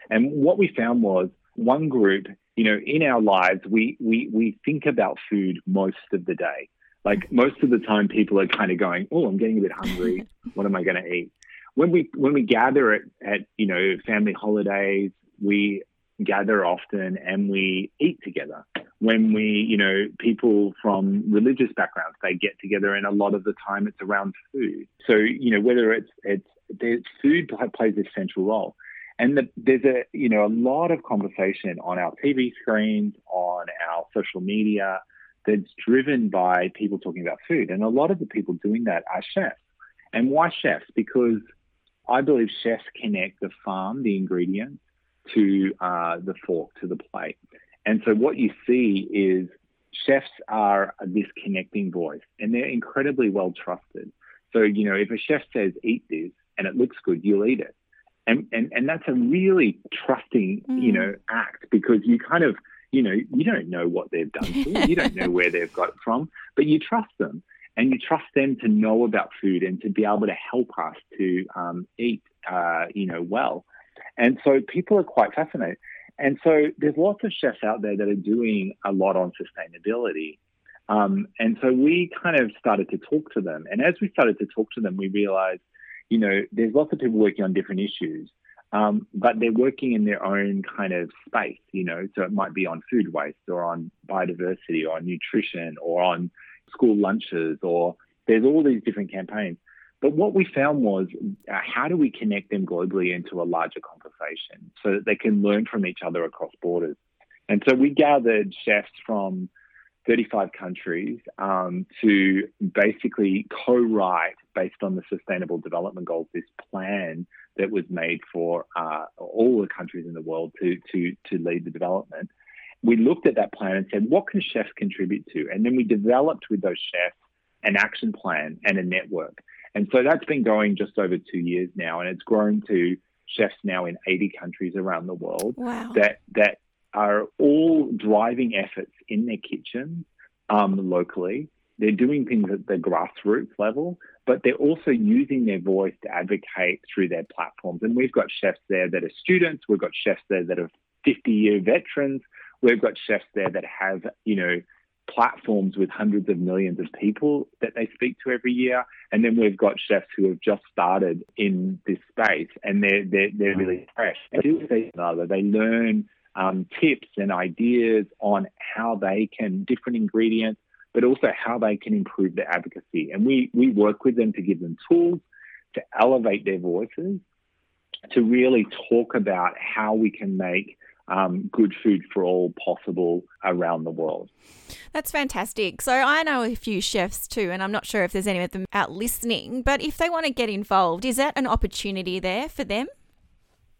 And 0.10 0.34
what 0.34 0.58
we 0.58 0.74
found 0.76 1.02
was 1.02 1.30
one 1.56 1.88
group, 1.88 2.28
you 2.58 2.66
know, 2.66 2.78
in 2.86 3.04
our 3.04 3.22
lives, 3.22 3.62
we, 3.68 3.98
we, 4.02 4.30
we 4.34 4.60
think 4.66 4.86
about 4.86 5.18
food 5.30 5.60
most 5.66 5.96
of 6.12 6.26
the 6.26 6.36
day. 6.36 6.68
Like 7.06 7.32
most 7.32 7.64
of 7.64 7.70
the 7.70 7.80
time, 7.80 8.10
people 8.10 8.40
are 8.42 8.48
kind 8.48 8.72
of 8.72 8.78
going, 8.78 9.08
"Oh, 9.10 9.26
I'm 9.26 9.38
getting 9.38 9.60
a 9.60 9.62
bit 9.62 9.72
hungry. 9.72 10.28
What 10.54 10.66
am 10.66 10.76
I 10.76 10.84
going 10.84 11.02
to 11.02 11.08
eat?" 11.08 11.32
When 11.76 11.92
we 11.92 12.10
when 12.14 12.34
we 12.34 12.42
gather 12.42 12.92
at, 12.92 13.02
at 13.26 13.40
you 13.56 13.68
know 13.68 13.96
family 14.06 14.34
holidays, 14.34 15.12
we 15.42 15.84
gather 16.24 16.66
often 16.66 17.18
and 17.18 17.50
we 17.50 17.92
eat 18.00 18.20
together. 18.24 18.66
When 19.00 19.34
we, 19.34 19.66
you 19.68 19.78
know, 19.78 20.08
people 20.20 20.74
from 20.82 21.32
religious 21.32 21.70
backgrounds, 21.76 22.18
they 22.22 22.34
get 22.34 22.60
together, 22.60 22.94
and 22.94 23.06
a 23.06 23.12
lot 23.12 23.34
of 23.34 23.46
the 23.46 23.54
time 23.66 23.88
it's 23.88 24.02
around 24.02 24.34
food. 24.52 24.88
So, 25.08 25.16
you 25.16 25.52
know, 25.52 25.62
whether 25.62 25.94
it's 25.94 26.10
it's 26.24 26.48
there's 26.70 27.04
food 27.22 27.52
plays 27.76 27.96
a 27.98 28.04
central 28.14 28.46
role. 28.46 28.76
And 29.18 29.38
the, 29.38 29.50
there's 29.58 29.84
a 29.84 30.04
you 30.14 30.30
know 30.30 30.46
a 30.46 30.48
lot 30.48 30.92
of 30.92 31.04
conversation 31.04 31.78
on 31.82 31.98
our 31.98 32.14
TV 32.24 32.52
screens, 32.62 33.16
on 33.32 33.68
our 33.90 34.06
social 34.14 34.42
media, 34.42 35.02
that's 35.46 35.70
driven 35.86 36.30
by 36.30 36.72
people 36.76 37.00
talking 37.00 37.22
about 37.26 37.40
food, 37.48 37.70
and 37.70 37.84
a 37.84 37.90
lot 37.90 38.12
of 38.12 38.20
the 38.20 38.26
people 38.26 38.56
doing 38.56 38.86
that 38.86 39.04
are 39.14 39.22
chefs. 39.34 39.62
And 40.14 40.30
why 40.30 40.50
chefs? 40.50 40.86
Because 40.96 41.42
I 42.08 42.22
believe 42.22 42.50
chefs 42.64 42.84
connect 43.00 43.40
the 43.40 43.50
farm, 43.64 44.04
the 44.04 44.18
ingredients, 44.18 44.82
to 45.34 45.74
uh, 45.80 46.18
the 46.18 46.34
fork, 46.46 46.70
to 46.82 46.88
the 46.88 46.98
plate. 46.98 47.38
And 47.86 48.02
so 48.06 48.14
what 48.14 48.38
you 48.38 48.52
see 48.68 49.08
is 49.12 49.50
chefs 50.06 50.28
are 50.48 50.94
this 51.02 51.26
connecting 51.44 51.92
voice, 51.92 52.22
and 52.40 52.54
they're 52.54 52.66
incredibly 52.66 53.30
well 53.30 53.54
trusted. 53.54 54.12
So 54.54 54.62
you 54.62 54.90
know, 54.90 54.96
if 54.96 55.12
a 55.12 55.18
chef 55.18 55.42
says 55.54 55.74
eat 55.84 56.04
this, 56.10 56.32
and 56.60 56.68
it 56.68 56.76
looks 56.76 56.98
good, 57.04 57.24
you'll 57.24 57.46
eat 57.46 57.62
it. 57.62 57.74
And, 58.28 58.46
and, 58.52 58.72
and 58.76 58.88
that's 58.88 59.08
a 59.08 59.14
really 59.14 59.80
trusting, 60.06 60.66
mm. 60.70 60.82
you 60.84 60.92
know, 60.92 61.16
act 61.32 61.66
because 61.72 62.02
you 62.04 62.20
kind 62.20 62.44
of, 62.44 62.58
you 62.92 63.02
know, 63.02 63.14
you 63.14 63.44
don't 63.44 63.70
know 63.70 63.88
what 63.88 64.12
they've 64.12 64.32
done 64.32 64.44
to 64.44 64.88
you 64.88 64.96
don't 64.96 65.16
know 65.16 65.30
where 65.30 65.50
they've 65.50 65.72
got 65.74 65.90
it 65.90 65.96
from, 66.04 66.30
but 66.56 66.66
you 66.66 66.78
trust 66.78 67.10
them 67.18 67.42
and 67.78 67.92
you 67.92 67.98
trust 67.98 68.26
them 68.36 68.58
to 68.58 68.68
know 68.68 69.06
about 69.06 69.30
food 69.42 69.64
and 69.64 69.82
to 69.82 69.90
be 69.90 70.04
able 70.04 70.28
to 70.28 70.34
help 70.52 70.70
us 70.78 70.96
to 71.18 71.46
um, 71.56 71.88
eat, 71.98 72.22
uh, 72.48 72.86
you 72.94 73.06
know, 73.08 73.22
well. 73.22 73.66
And 74.20 74.38
so 74.44 74.60
people 74.68 75.00
are 75.00 75.04
quite 75.04 75.34
fascinated. 75.34 75.78
And 76.20 76.38
so 76.44 76.68
there's 76.78 76.98
lots 76.98 77.24
of 77.24 77.32
chefs 77.32 77.64
out 77.64 77.82
there 77.82 77.96
that 77.98 78.08
are 78.08 78.14
doing 78.14 78.74
a 78.86 78.92
lot 78.92 79.16
on 79.16 79.32
sustainability. 79.42 80.38
Um, 80.90 81.28
and 81.40 81.58
so 81.62 81.72
we 81.72 82.12
kind 82.22 82.40
of 82.40 82.52
started 82.60 82.90
to 82.90 82.98
talk 82.98 83.32
to 83.34 83.42
them. 83.42 83.66
And 83.72 83.82
as 83.82 83.96
we 84.02 84.10
started 84.10 84.38
to 84.40 84.46
talk 84.54 84.68
to 84.76 84.82
them, 84.82 84.98
we 84.98 85.08
realized 85.08 85.62
you 86.10 86.18
know, 86.18 86.42
there's 86.52 86.74
lots 86.74 86.92
of 86.92 87.00
people 87.00 87.20
working 87.20 87.46
on 87.46 87.54
different 87.54 87.82
issues. 87.82 88.30
Um, 88.72 89.08
but 89.16 89.40
they're 89.40 89.52
working 89.52 89.94
in 89.94 90.06
their 90.06 90.24
own 90.24 90.62
kind 90.62 90.94
of 90.94 91.10
space, 91.26 91.58
you 91.72 91.84
know, 91.84 92.08
so 92.14 92.22
it 92.22 92.32
might 92.32 92.54
be 92.54 92.68
on 92.68 92.84
food 92.90 93.12
waste 93.12 93.38
or 93.48 93.64
on 93.64 93.90
biodiversity 94.08 94.88
or 94.88 94.98
on 94.98 95.08
nutrition 95.08 95.76
or 95.82 96.04
on 96.04 96.30
school 96.72 96.96
lunches 96.96 97.58
or 97.64 97.96
there's 98.28 98.46
all 98.46 98.64
these 98.64 98.84
different 98.84 99.12
campaigns. 99.12 99.58
But 100.02 100.14
what 100.14 100.36
we 100.36 100.46
found 100.46 100.82
was 100.82 101.08
uh, 101.52 101.60
how 101.64 101.88
do 101.88 101.98
we 101.98 102.12
connect 102.12 102.52
them 102.52 102.68
globally 102.68 103.14
into 103.14 103.42
a 103.42 103.44
larger 103.44 103.80
conversation 103.80 104.09
so 104.84 104.92
that 104.94 105.06
they 105.06 105.16
can 105.16 105.42
learn 105.42 105.66
from 105.66 105.86
each 105.86 106.00
other 106.06 106.24
across 106.24 106.52
borders? 106.62 106.98
And 107.48 107.64
so 107.68 107.76
we 107.76 107.90
gathered 107.90 108.54
chefs 108.66 108.92
from 109.06 109.50
35 110.08 110.50
countries 110.58 111.20
um, 111.38 111.86
to 112.02 112.48
basically 112.74 113.48
co 113.66 113.76
write, 113.76 114.36
based 114.56 114.82
on 114.82 114.96
the 114.96 115.02
Sustainable 115.10 115.58
Development 115.58 116.06
Goals, 116.06 116.28
this 116.34 116.44
plan 116.72 117.28
that 117.58 117.72
was 117.72 117.86
made 117.90 118.20
for 118.32 118.66
uh, 118.76 119.06
all 119.18 119.62
the 119.62 119.68
countries 119.68 120.06
in 120.06 120.14
the 120.14 120.22
world 120.22 120.54
to, 120.62 120.78
to, 120.92 121.16
to 121.30 121.38
lead 121.44 121.66
the 121.66 121.72
development. 121.72 122.30
We 122.82 122.96
looked 122.96 123.28
at 123.28 123.36
that 123.36 123.52
plan 123.52 123.76
and 123.76 123.86
said, 123.92 124.10
what 124.10 124.28
can 124.28 124.42
chefs 124.42 124.70
contribute 124.78 125.28
to? 125.34 125.50
And 125.52 125.66
then 125.66 125.76
we 125.76 125.84
developed 125.84 126.46
with 126.50 126.62
those 126.62 126.80
chefs 126.94 127.16
an 127.64 127.76
action 127.76 128.14
plan 128.14 128.58
and 128.64 128.78
a 128.78 128.84
network. 128.84 129.44
And 129.76 129.88
so 129.92 130.04
that's 130.04 130.26
been 130.26 130.44
going 130.44 130.78
just 130.78 130.98
over 130.98 131.18
two 131.18 131.38
years 131.38 131.70
now, 131.76 132.00
and 132.00 132.10
it's 132.10 132.24
grown 132.24 132.62
to 132.68 132.98
chefs 133.36 133.56
now 133.64 133.86
in 133.86 133.98
80 134.08 134.34
countries 134.40 134.74
around 134.76 135.08
the 135.08 135.14
world 135.14 135.56
wow. 135.58 135.92
that 135.96 136.20
that 136.34 136.60
are 136.94 137.28
all 137.38 137.92
driving 137.96 138.56
efforts 138.56 138.92
in 139.08 139.26
their 139.26 139.38
kitchens 139.38 140.06
um, 140.50 140.90
locally. 140.90 141.50
They're 141.78 141.92
doing 141.92 142.26
things 142.26 142.52
at 142.52 142.68
the 142.68 142.76
grassroots 142.76 143.52
level, 143.58 144.00
but 144.26 144.42
they're 144.44 144.54
also 144.54 144.92
using 144.92 145.46
their 145.46 145.62
voice 145.62 145.94
to 146.04 146.14
advocate 146.14 146.82
through 146.94 147.10
their 147.10 147.26
platforms. 147.34 147.82
And 147.84 147.96
we've 147.96 148.12
got 148.12 148.26
chefs 148.30 148.60
there 148.68 148.90
that 148.90 149.04
are 149.04 149.12
students. 149.18 149.64
We've 149.70 149.80
got 149.80 149.92
chefs 149.94 150.22
there 150.30 150.44
that 150.44 150.60
are 150.60 150.70
50 151.06 151.32
year 151.32 151.62
veterans. 151.62 152.22
We've 152.62 152.82
got 152.82 152.98
chefs 152.98 153.26
there 153.34 153.50
that 153.50 153.64
have, 153.64 154.02
you 154.26 154.36
know, 154.36 154.62
platforms 155.20 155.76
with 155.76 155.90
hundreds 155.90 156.30
of 156.30 156.38
millions 156.38 156.80
of 156.80 156.86
people 156.98 157.50
that 157.60 157.74
they 157.76 157.90
speak 157.94 158.16
to 158.24 158.32
every 158.32 158.54
year. 158.54 158.86
And 159.12 159.26
then 159.26 159.36
we've 159.38 159.58
got 159.58 159.74
chefs 159.78 160.08
who 160.16 160.30
have 160.30 160.40
just 160.40 160.62
started 160.72 161.26
in 161.36 161.82
this 161.86 161.98
space 162.10 162.48
and 162.64 162.82
they're, 162.82 163.04
they're, 163.04 163.30
they're 163.38 163.58
really 163.58 163.86
fresh. 163.94 164.16
They 164.32 164.40
do 164.40 164.66
another. 164.94 165.28
They 165.28 165.42
learn 165.42 166.08
um, 166.36 166.68
tips 166.80 167.10
and 167.18 167.34
ideas 167.34 168.06
on 168.20 168.48
how 168.60 168.96
they 168.96 169.28
can, 169.38 169.66
different 169.66 169.98
ingredients, 169.98 170.62
but 170.94 171.04
also 171.04 171.34
how 171.38 171.60
they 171.60 171.76
can 171.76 171.94
improve 171.94 172.36
their 172.36 172.50
advocacy. 172.50 173.12
And 173.12 173.26
we, 173.26 173.50
we 173.54 173.72
work 173.72 174.06
with 174.06 174.16
them 174.16 174.32
to 174.34 174.42
give 174.42 174.62
them 174.62 174.78
tools 174.90 175.20
to 175.74 175.82
elevate 176.00 176.46
their 176.46 176.60
voices, 176.60 177.20
to 178.12 178.22
really 178.22 178.66
talk 178.90 179.16
about 179.16 179.56
how 179.60 179.96
we 179.96 180.12
can 180.12 180.38
make 180.38 180.78
um, 181.10 181.50
good 181.52 181.74
food 181.84 182.04
for 182.14 182.24
all 182.24 182.54
possible 182.64 183.24
around 183.44 183.84
the 183.84 183.92
world. 183.92 184.30
That's 184.94 185.12
fantastic. 185.12 185.82
So 185.82 185.94
I 185.94 186.24
know 186.24 186.44
a 186.44 186.56
few 186.56 186.82
chefs 186.82 187.28
too, 187.28 187.52
and 187.52 187.62
I'm 187.62 187.72
not 187.72 187.86
sure 187.86 188.04
if 188.04 188.12
there's 188.12 188.28
any 188.28 188.40
of 188.40 188.52
them 188.52 188.66
out 188.74 188.92
listening, 188.92 189.62
but 189.62 189.82
if 189.82 189.98
they 189.98 190.10
want 190.10 190.26
to 190.26 190.32
get 190.32 190.50
involved, 190.50 191.06
is 191.06 191.18
that 191.18 191.34
an 191.38 191.48
opportunity 191.48 192.20
there 192.20 192.50
for 192.50 192.64
them? 192.64 192.88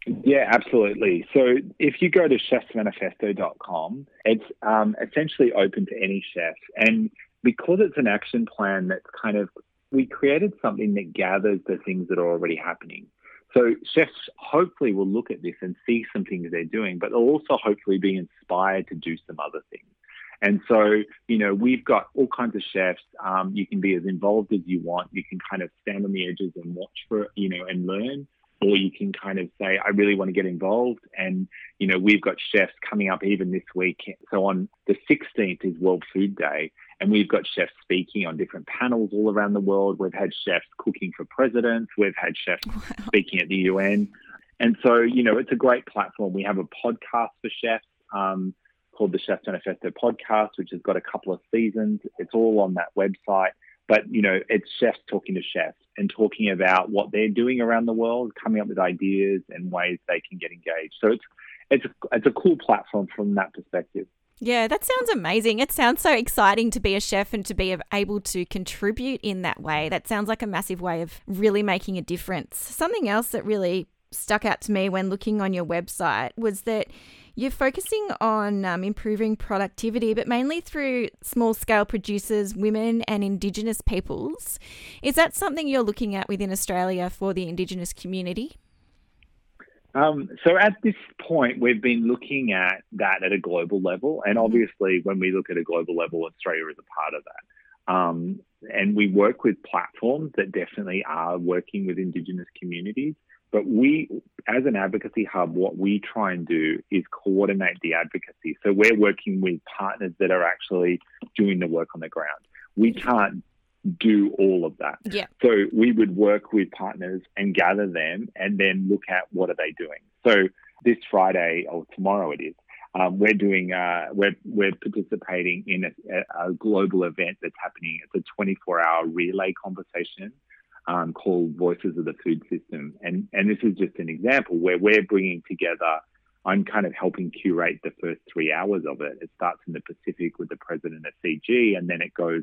Yeah, 0.06 0.48
absolutely. 0.50 1.26
So 1.34 1.56
if 1.78 2.00
you 2.00 2.10
go 2.10 2.26
to 2.26 2.38
chefsmanifesto.com, 2.38 4.06
it's 4.24 4.44
um, 4.62 4.96
essentially 5.00 5.52
open 5.52 5.86
to 5.86 5.96
any 6.02 6.24
chef. 6.34 6.54
And 6.76 7.10
because 7.42 7.80
it's 7.80 7.98
an 7.98 8.06
action 8.06 8.46
plan 8.46 8.88
that's 8.88 9.04
kind 9.20 9.36
of, 9.36 9.50
we 9.92 10.06
created 10.06 10.54
something 10.62 10.94
that 10.94 11.12
gathers 11.12 11.60
the 11.66 11.78
things 11.84 12.08
that 12.08 12.18
are 12.18 12.30
already 12.30 12.56
happening. 12.56 13.06
So 13.54 13.74
chefs 13.94 14.12
hopefully 14.36 14.92
will 14.92 15.06
look 15.06 15.30
at 15.30 15.42
this 15.42 15.56
and 15.60 15.74
see 15.86 16.04
some 16.12 16.24
things 16.24 16.50
they're 16.50 16.64
doing, 16.64 16.98
but 16.98 17.10
they'll 17.10 17.18
also 17.18 17.58
hopefully 17.62 17.98
be 17.98 18.16
inspired 18.16 18.88
to 18.88 18.94
do 18.94 19.16
some 19.26 19.40
other 19.40 19.60
things. 19.70 19.84
And 20.42 20.60
so, 20.68 21.02
you 21.28 21.38
know, 21.38 21.52
we've 21.52 21.84
got 21.84 22.06
all 22.14 22.28
kinds 22.28 22.56
of 22.56 22.62
chefs. 22.62 23.02
Um, 23.22 23.52
you 23.54 23.66
can 23.66 23.80
be 23.80 23.94
as 23.94 24.04
involved 24.06 24.52
as 24.52 24.60
you 24.64 24.80
want. 24.82 25.10
You 25.12 25.22
can 25.28 25.38
kind 25.50 25.62
of 25.62 25.70
stand 25.82 26.04
on 26.04 26.12
the 26.12 26.28
edges 26.28 26.52
and 26.56 26.74
watch 26.74 27.06
for, 27.08 27.28
you 27.34 27.48
know, 27.48 27.66
and 27.68 27.86
learn. 27.86 28.26
Or 28.62 28.76
you 28.76 28.90
can 28.90 29.12
kind 29.12 29.38
of 29.38 29.48
say, 29.58 29.78
I 29.82 29.88
really 29.88 30.14
want 30.14 30.28
to 30.28 30.32
get 30.32 30.44
involved. 30.44 31.00
And, 31.16 31.48
you 31.78 31.86
know, 31.86 31.98
we've 31.98 32.20
got 32.20 32.36
chefs 32.54 32.74
coming 32.88 33.08
up 33.08 33.24
even 33.24 33.50
this 33.50 33.62
week. 33.74 34.00
So 34.30 34.44
on 34.46 34.68
the 34.86 34.96
16th 35.10 35.64
is 35.64 35.78
World 35.78 36.04
Food 36.12 36.36
Day. 36.36 36.72
And 37.00 37.10
we've 37.10 37.28
got 37.28 37.46
chefs 37.46 37.72
speaking 37.82 38.26
on 38.26 38.36
different 38.36 38.66
panels 38.66 39.10
all 39.14 39.32
around 39.32 39.54
the 39.54 39.60
world. 39.60 39.98
We've 39.98 40.12
had 40.12 40.30
chefs 40.46 40.66
cooking 40.76 41.12
for 41.16 41.24
presidents. 41.24 41.90
We've 41.96 42.12
had 42.16 42.34
chefs 42.36 42.66
wow. 42.66 42.82
speaking 43.06 43.40
at 43.40 43.48
the 43.48 43.56
UN. 43.56 44.08
And 44.58 44.76
so, 44.82 44.98
you 44.98 45.22
know, 45.22 45.38
it's 45.38 45.52
a 45.52 45.56
great 45.56 45.86
platform. 45.86 46.34
We 46.34 46.42
have 46.42 46.58
a 46.58 46.64
podcast 46.64 47.30
for 47.40 47.50
chefs 47.64 47.86
um, 48.14 48.54
called 48.92 49.12
the 49.12 49.18
Chefs 49.18 49.46
Manifesto 49.46 49.88
podcast, 49.90 50.50
which 50.56 50.68
has 50.72 50.82
got 50.82 50.96
a 50.96 51.00
couple 51.00 51.32
of 51.32 51.40
seasons. 51.50 52.00
It's 52.18 52.34
all 52.34 52.60
on 52.60 52.74
that 52.74 52.88
website. 52.96 53.52
But, 53.90 54.02
you 54.08 54.22
know, 54.22 54.38
it's 54.48 54.68
chefs 54.78 55.00
talking 55.08 55.34
to 55.34 55.42
chefs 55.42 55.76
and 55.96 56.08
talking 56.08 56.48
about 56.48 56.90
what 56.90 57.10
they're 57.10 57.28
doing 57.28 57.60
around 57.60 57.86
the 57.86 57.92
world, 57.92 58.30
coming 58.40 58.62
up 58.62 58.68
with 58.68 58.78
ideas 58.78 59.42
and 59.50 59.72
ways 59.72 59.98
they 60.06 60.20
can 60.20 60.38
get 60.38 60.52
engaged. 60.52 60.94
So 61.00 61.08
it's, 61.08 61.24
it's, 61.72 61.84
a, 61.84 61.90
it's 62.12 62.26
a 62.26 62.30
cool 62.30 62.56
platform 62.56 63.08
from 63.16 63.34
that 63.34 63.52
perspective. 63.52 64.06
Yeah, 64.38 64.68
that 64.68 64.84
sounds 64.84 65.10
amazing. 65.10 65.58
It 65.58 65.72
sounds 65.72 66.02
so 66.02 66.12
exciting 66.12 66.70
to 66.70 66.78
be 66.78 66.94
a 66.94 67.00
chef 67.00 67.34
and 67.34 67.44
to 67.46 67.52
be 67.52 67.76
able 67.92 68.20
to 68.20 68.46
contribute 68.46 69.22
in 69.24 69.42
that 69.42 69.60
way. 69.60 69.88
That 69.88 70.06
sounds 70.06 70.28
like 70.28 70.42
a 70.42 70.46
massive 70.46 70.80
way 70.80 71.02
of 71.02 71.20
really 71.26 71.64
making 71.64 71.98
a 71.98 72.02
difference. 72.02 72.58
Something 72.58 73.08
else 73.08 73.30
that 73.30 73.44
really 73.44 73.88
stuck 74.12 74.44
out 74.44 74.60
to 74.60 74.72
me 74.72 74.88
when 74.88 75.10
looking 75.10 75.40
on 75.40 75.52
your 75.52 75.64
website 75.64 76.30
was 76.36 76.62
that 76.62 76.86
you're 77.40 77.50
focusing 77.50 78.06
on 78.20 78.66
um, 78.66 78.84
improving 78.84 79.34
productivity, 79.34 80.12
but 80.12 80.28
mainly 80.28 80.60
through 80.60 81.08
small 81.22 81.54
scale 81.54 81.86
producers, 81.86 82.54
women, 82.54 83.00
and 83.02 83.24
Indigenous 83.24 83.80
peoples. 83.80 84.58
Is 85.02 85.14
that 85.14 85.34
something 85.34 85.66
you're 85.66 85.82
looking 85.82 86.14
at 86.14 86.28
within 86.28 86.52
Australia 86.52 87.08
for 87.08 87.32
the 87.32 87.48
Indigenous 87.48 87.94
community? 87.94 88.56
Um, 89.94 90.28
so 90.46 90.58
at 90.58 90.74
this 90.82 90.94
point, 91.26 91.58
we've 91.60 91.80
been 91.80 92.06
looking 92.06 92.52
at 92.52 92.82
that 92.92 93.22
at 93.24 93.32
a 93.32 93.38
global 93.38 93.80
level, 93.80 94.22
and 94.26 94.36
mm-hmm. 94.36 94.44
obviously, 94.44 95.00
when 95.02 95.18
we 95.18 95.32
look 95.32 95.48
at 95.48 95.56
a 95.56 95.64
global 95.64 95.96
level, 95.96 96.26
Australia 96.26 96.64
is 96.70 96.76
a 96.78 97.00
part 97.00 97.14
of 97.14 97.24
that. 97.24 97.92
Um, 97.92 98.40
and 98.68 98.94
we 98.94 99.08
work 99.08 99.44
with 99.44 99.56
platforms 99.62 100.32
that 100.36 100.52
definitely 100.52 101.02
are 101.08 101.38
working 101.38 101.86
with 101.86 101.96
Indigenous 101.96 102.46
communities. 102.60 103.14
But 103.52 103.66
we, 103.66 104.08
as 104.46 104.64
an 104.66 104.76
advocacy 104.76 105.24
hub, 105.24 105.54
what 105.54 105.76
we 105.76 106.00
try 106.00 106.32
and 106.32 106.46
do 106.46 106.80
is 106.90 107.02
coordinate 107.10 107.78
the 107.82 107.94
advocacy. 107.94 108.56
So 108.62 108.72
we're 108.72 108.96
working 108.96 109.40
with 109.40 109.60
partners 109.64 110.12
that 110.20 110.30
are 110.30 110.44
actually 110.44 111.00
doing 111.36 111.58
the 111.58 111.66
work 111.66 111.88
on 111.94 112.00
the 112.00 112.08
ground. 112.08 112.46
We 112.76 112.92
can't 112.92 113.42
do 113.98 114.34
all 114.38 114.64
of 114.64 114.76
that. 114.78 114.98
Yeah. 115.04 115.26
So 115.42 115.66
we 115.72 115.90
would 115.92 116.14
work 116.14 116.52
with 116.52 116.70
partners 116.70 117.22
and 117.36 117.54
gather 117.54 117.86
them 117.86 118.28
and 118.36 118.58
then 118.58 118.88
look 118.88 119.02
at 119.08 119.24
what 119.32 119.50
are 119.50 119.56
they 119.56 119.72
doing. 119.76 120.00
So 120.26 120.48
this 120.84 120.98
Friday 121.10 121.66
or 121.68 121.86
tomorrow 121.94 122.30
it 122.30 122.42
is, 122.42 122.54
um, 122.94 123.18
we're 123.20 123.34
doing 123.34 123.72
uh, 123.72 124.06
we're 124.12 124.34
we're 124.44 124.72
participating 124.72 125.62
in 125.68 125.84
a, 125.84 126.48
a, 126.48 126.52
global 126.52 127.04
event 127.04 127.38
that's 127.40 127.54
happening. 127.62 128.00
It's 128.02 128.26
a 128.26 128.34
24 128.34 128.80
hour 128.80 129.06
relay 129.06 129.52
conversation 129.52 130.32
um, 130.90 131.12
called 131.12 131.54
Voices 131.56 131.96
of 131.96 132.04
the 132.04 132.14
Food 132.24 132.42
System, 132.50 132.94
and 133.00 133.28
and 133.32 133.48
this 133.48 133.58
is 133.62 133.78
just 133.78 133.96
an 133.98 134.08
example 134.08 134.56
where 134.56 134.78
we're 134.78 135.04
bringing 135.04 135.42
together. 135.48 136.00
I'm 136.44 136.64
kind 136.64 136.84
of 136.86 136.94
helping 136.98 137.30
curate 137.30 137.80
the 137.84 137.92
first 138.00 138.20
three 138.32 138.52
hours 138.52 138.82
of 138.88 139.00
it. 139.02 139.18
It 139.20 139.30
starts 139.36 139.60
in 139.68 139.74
the 139.74 139.82
Pacific 139.82 140.38
with 140.38 140.48
the 140.48 140.56
president 140.56 141.06
of 141.06 141.12
Fiji, 141.22 141.74
and 141.74 141.88
then 141.88 142.02
it 142.02 142.12
goes 142.14 142.42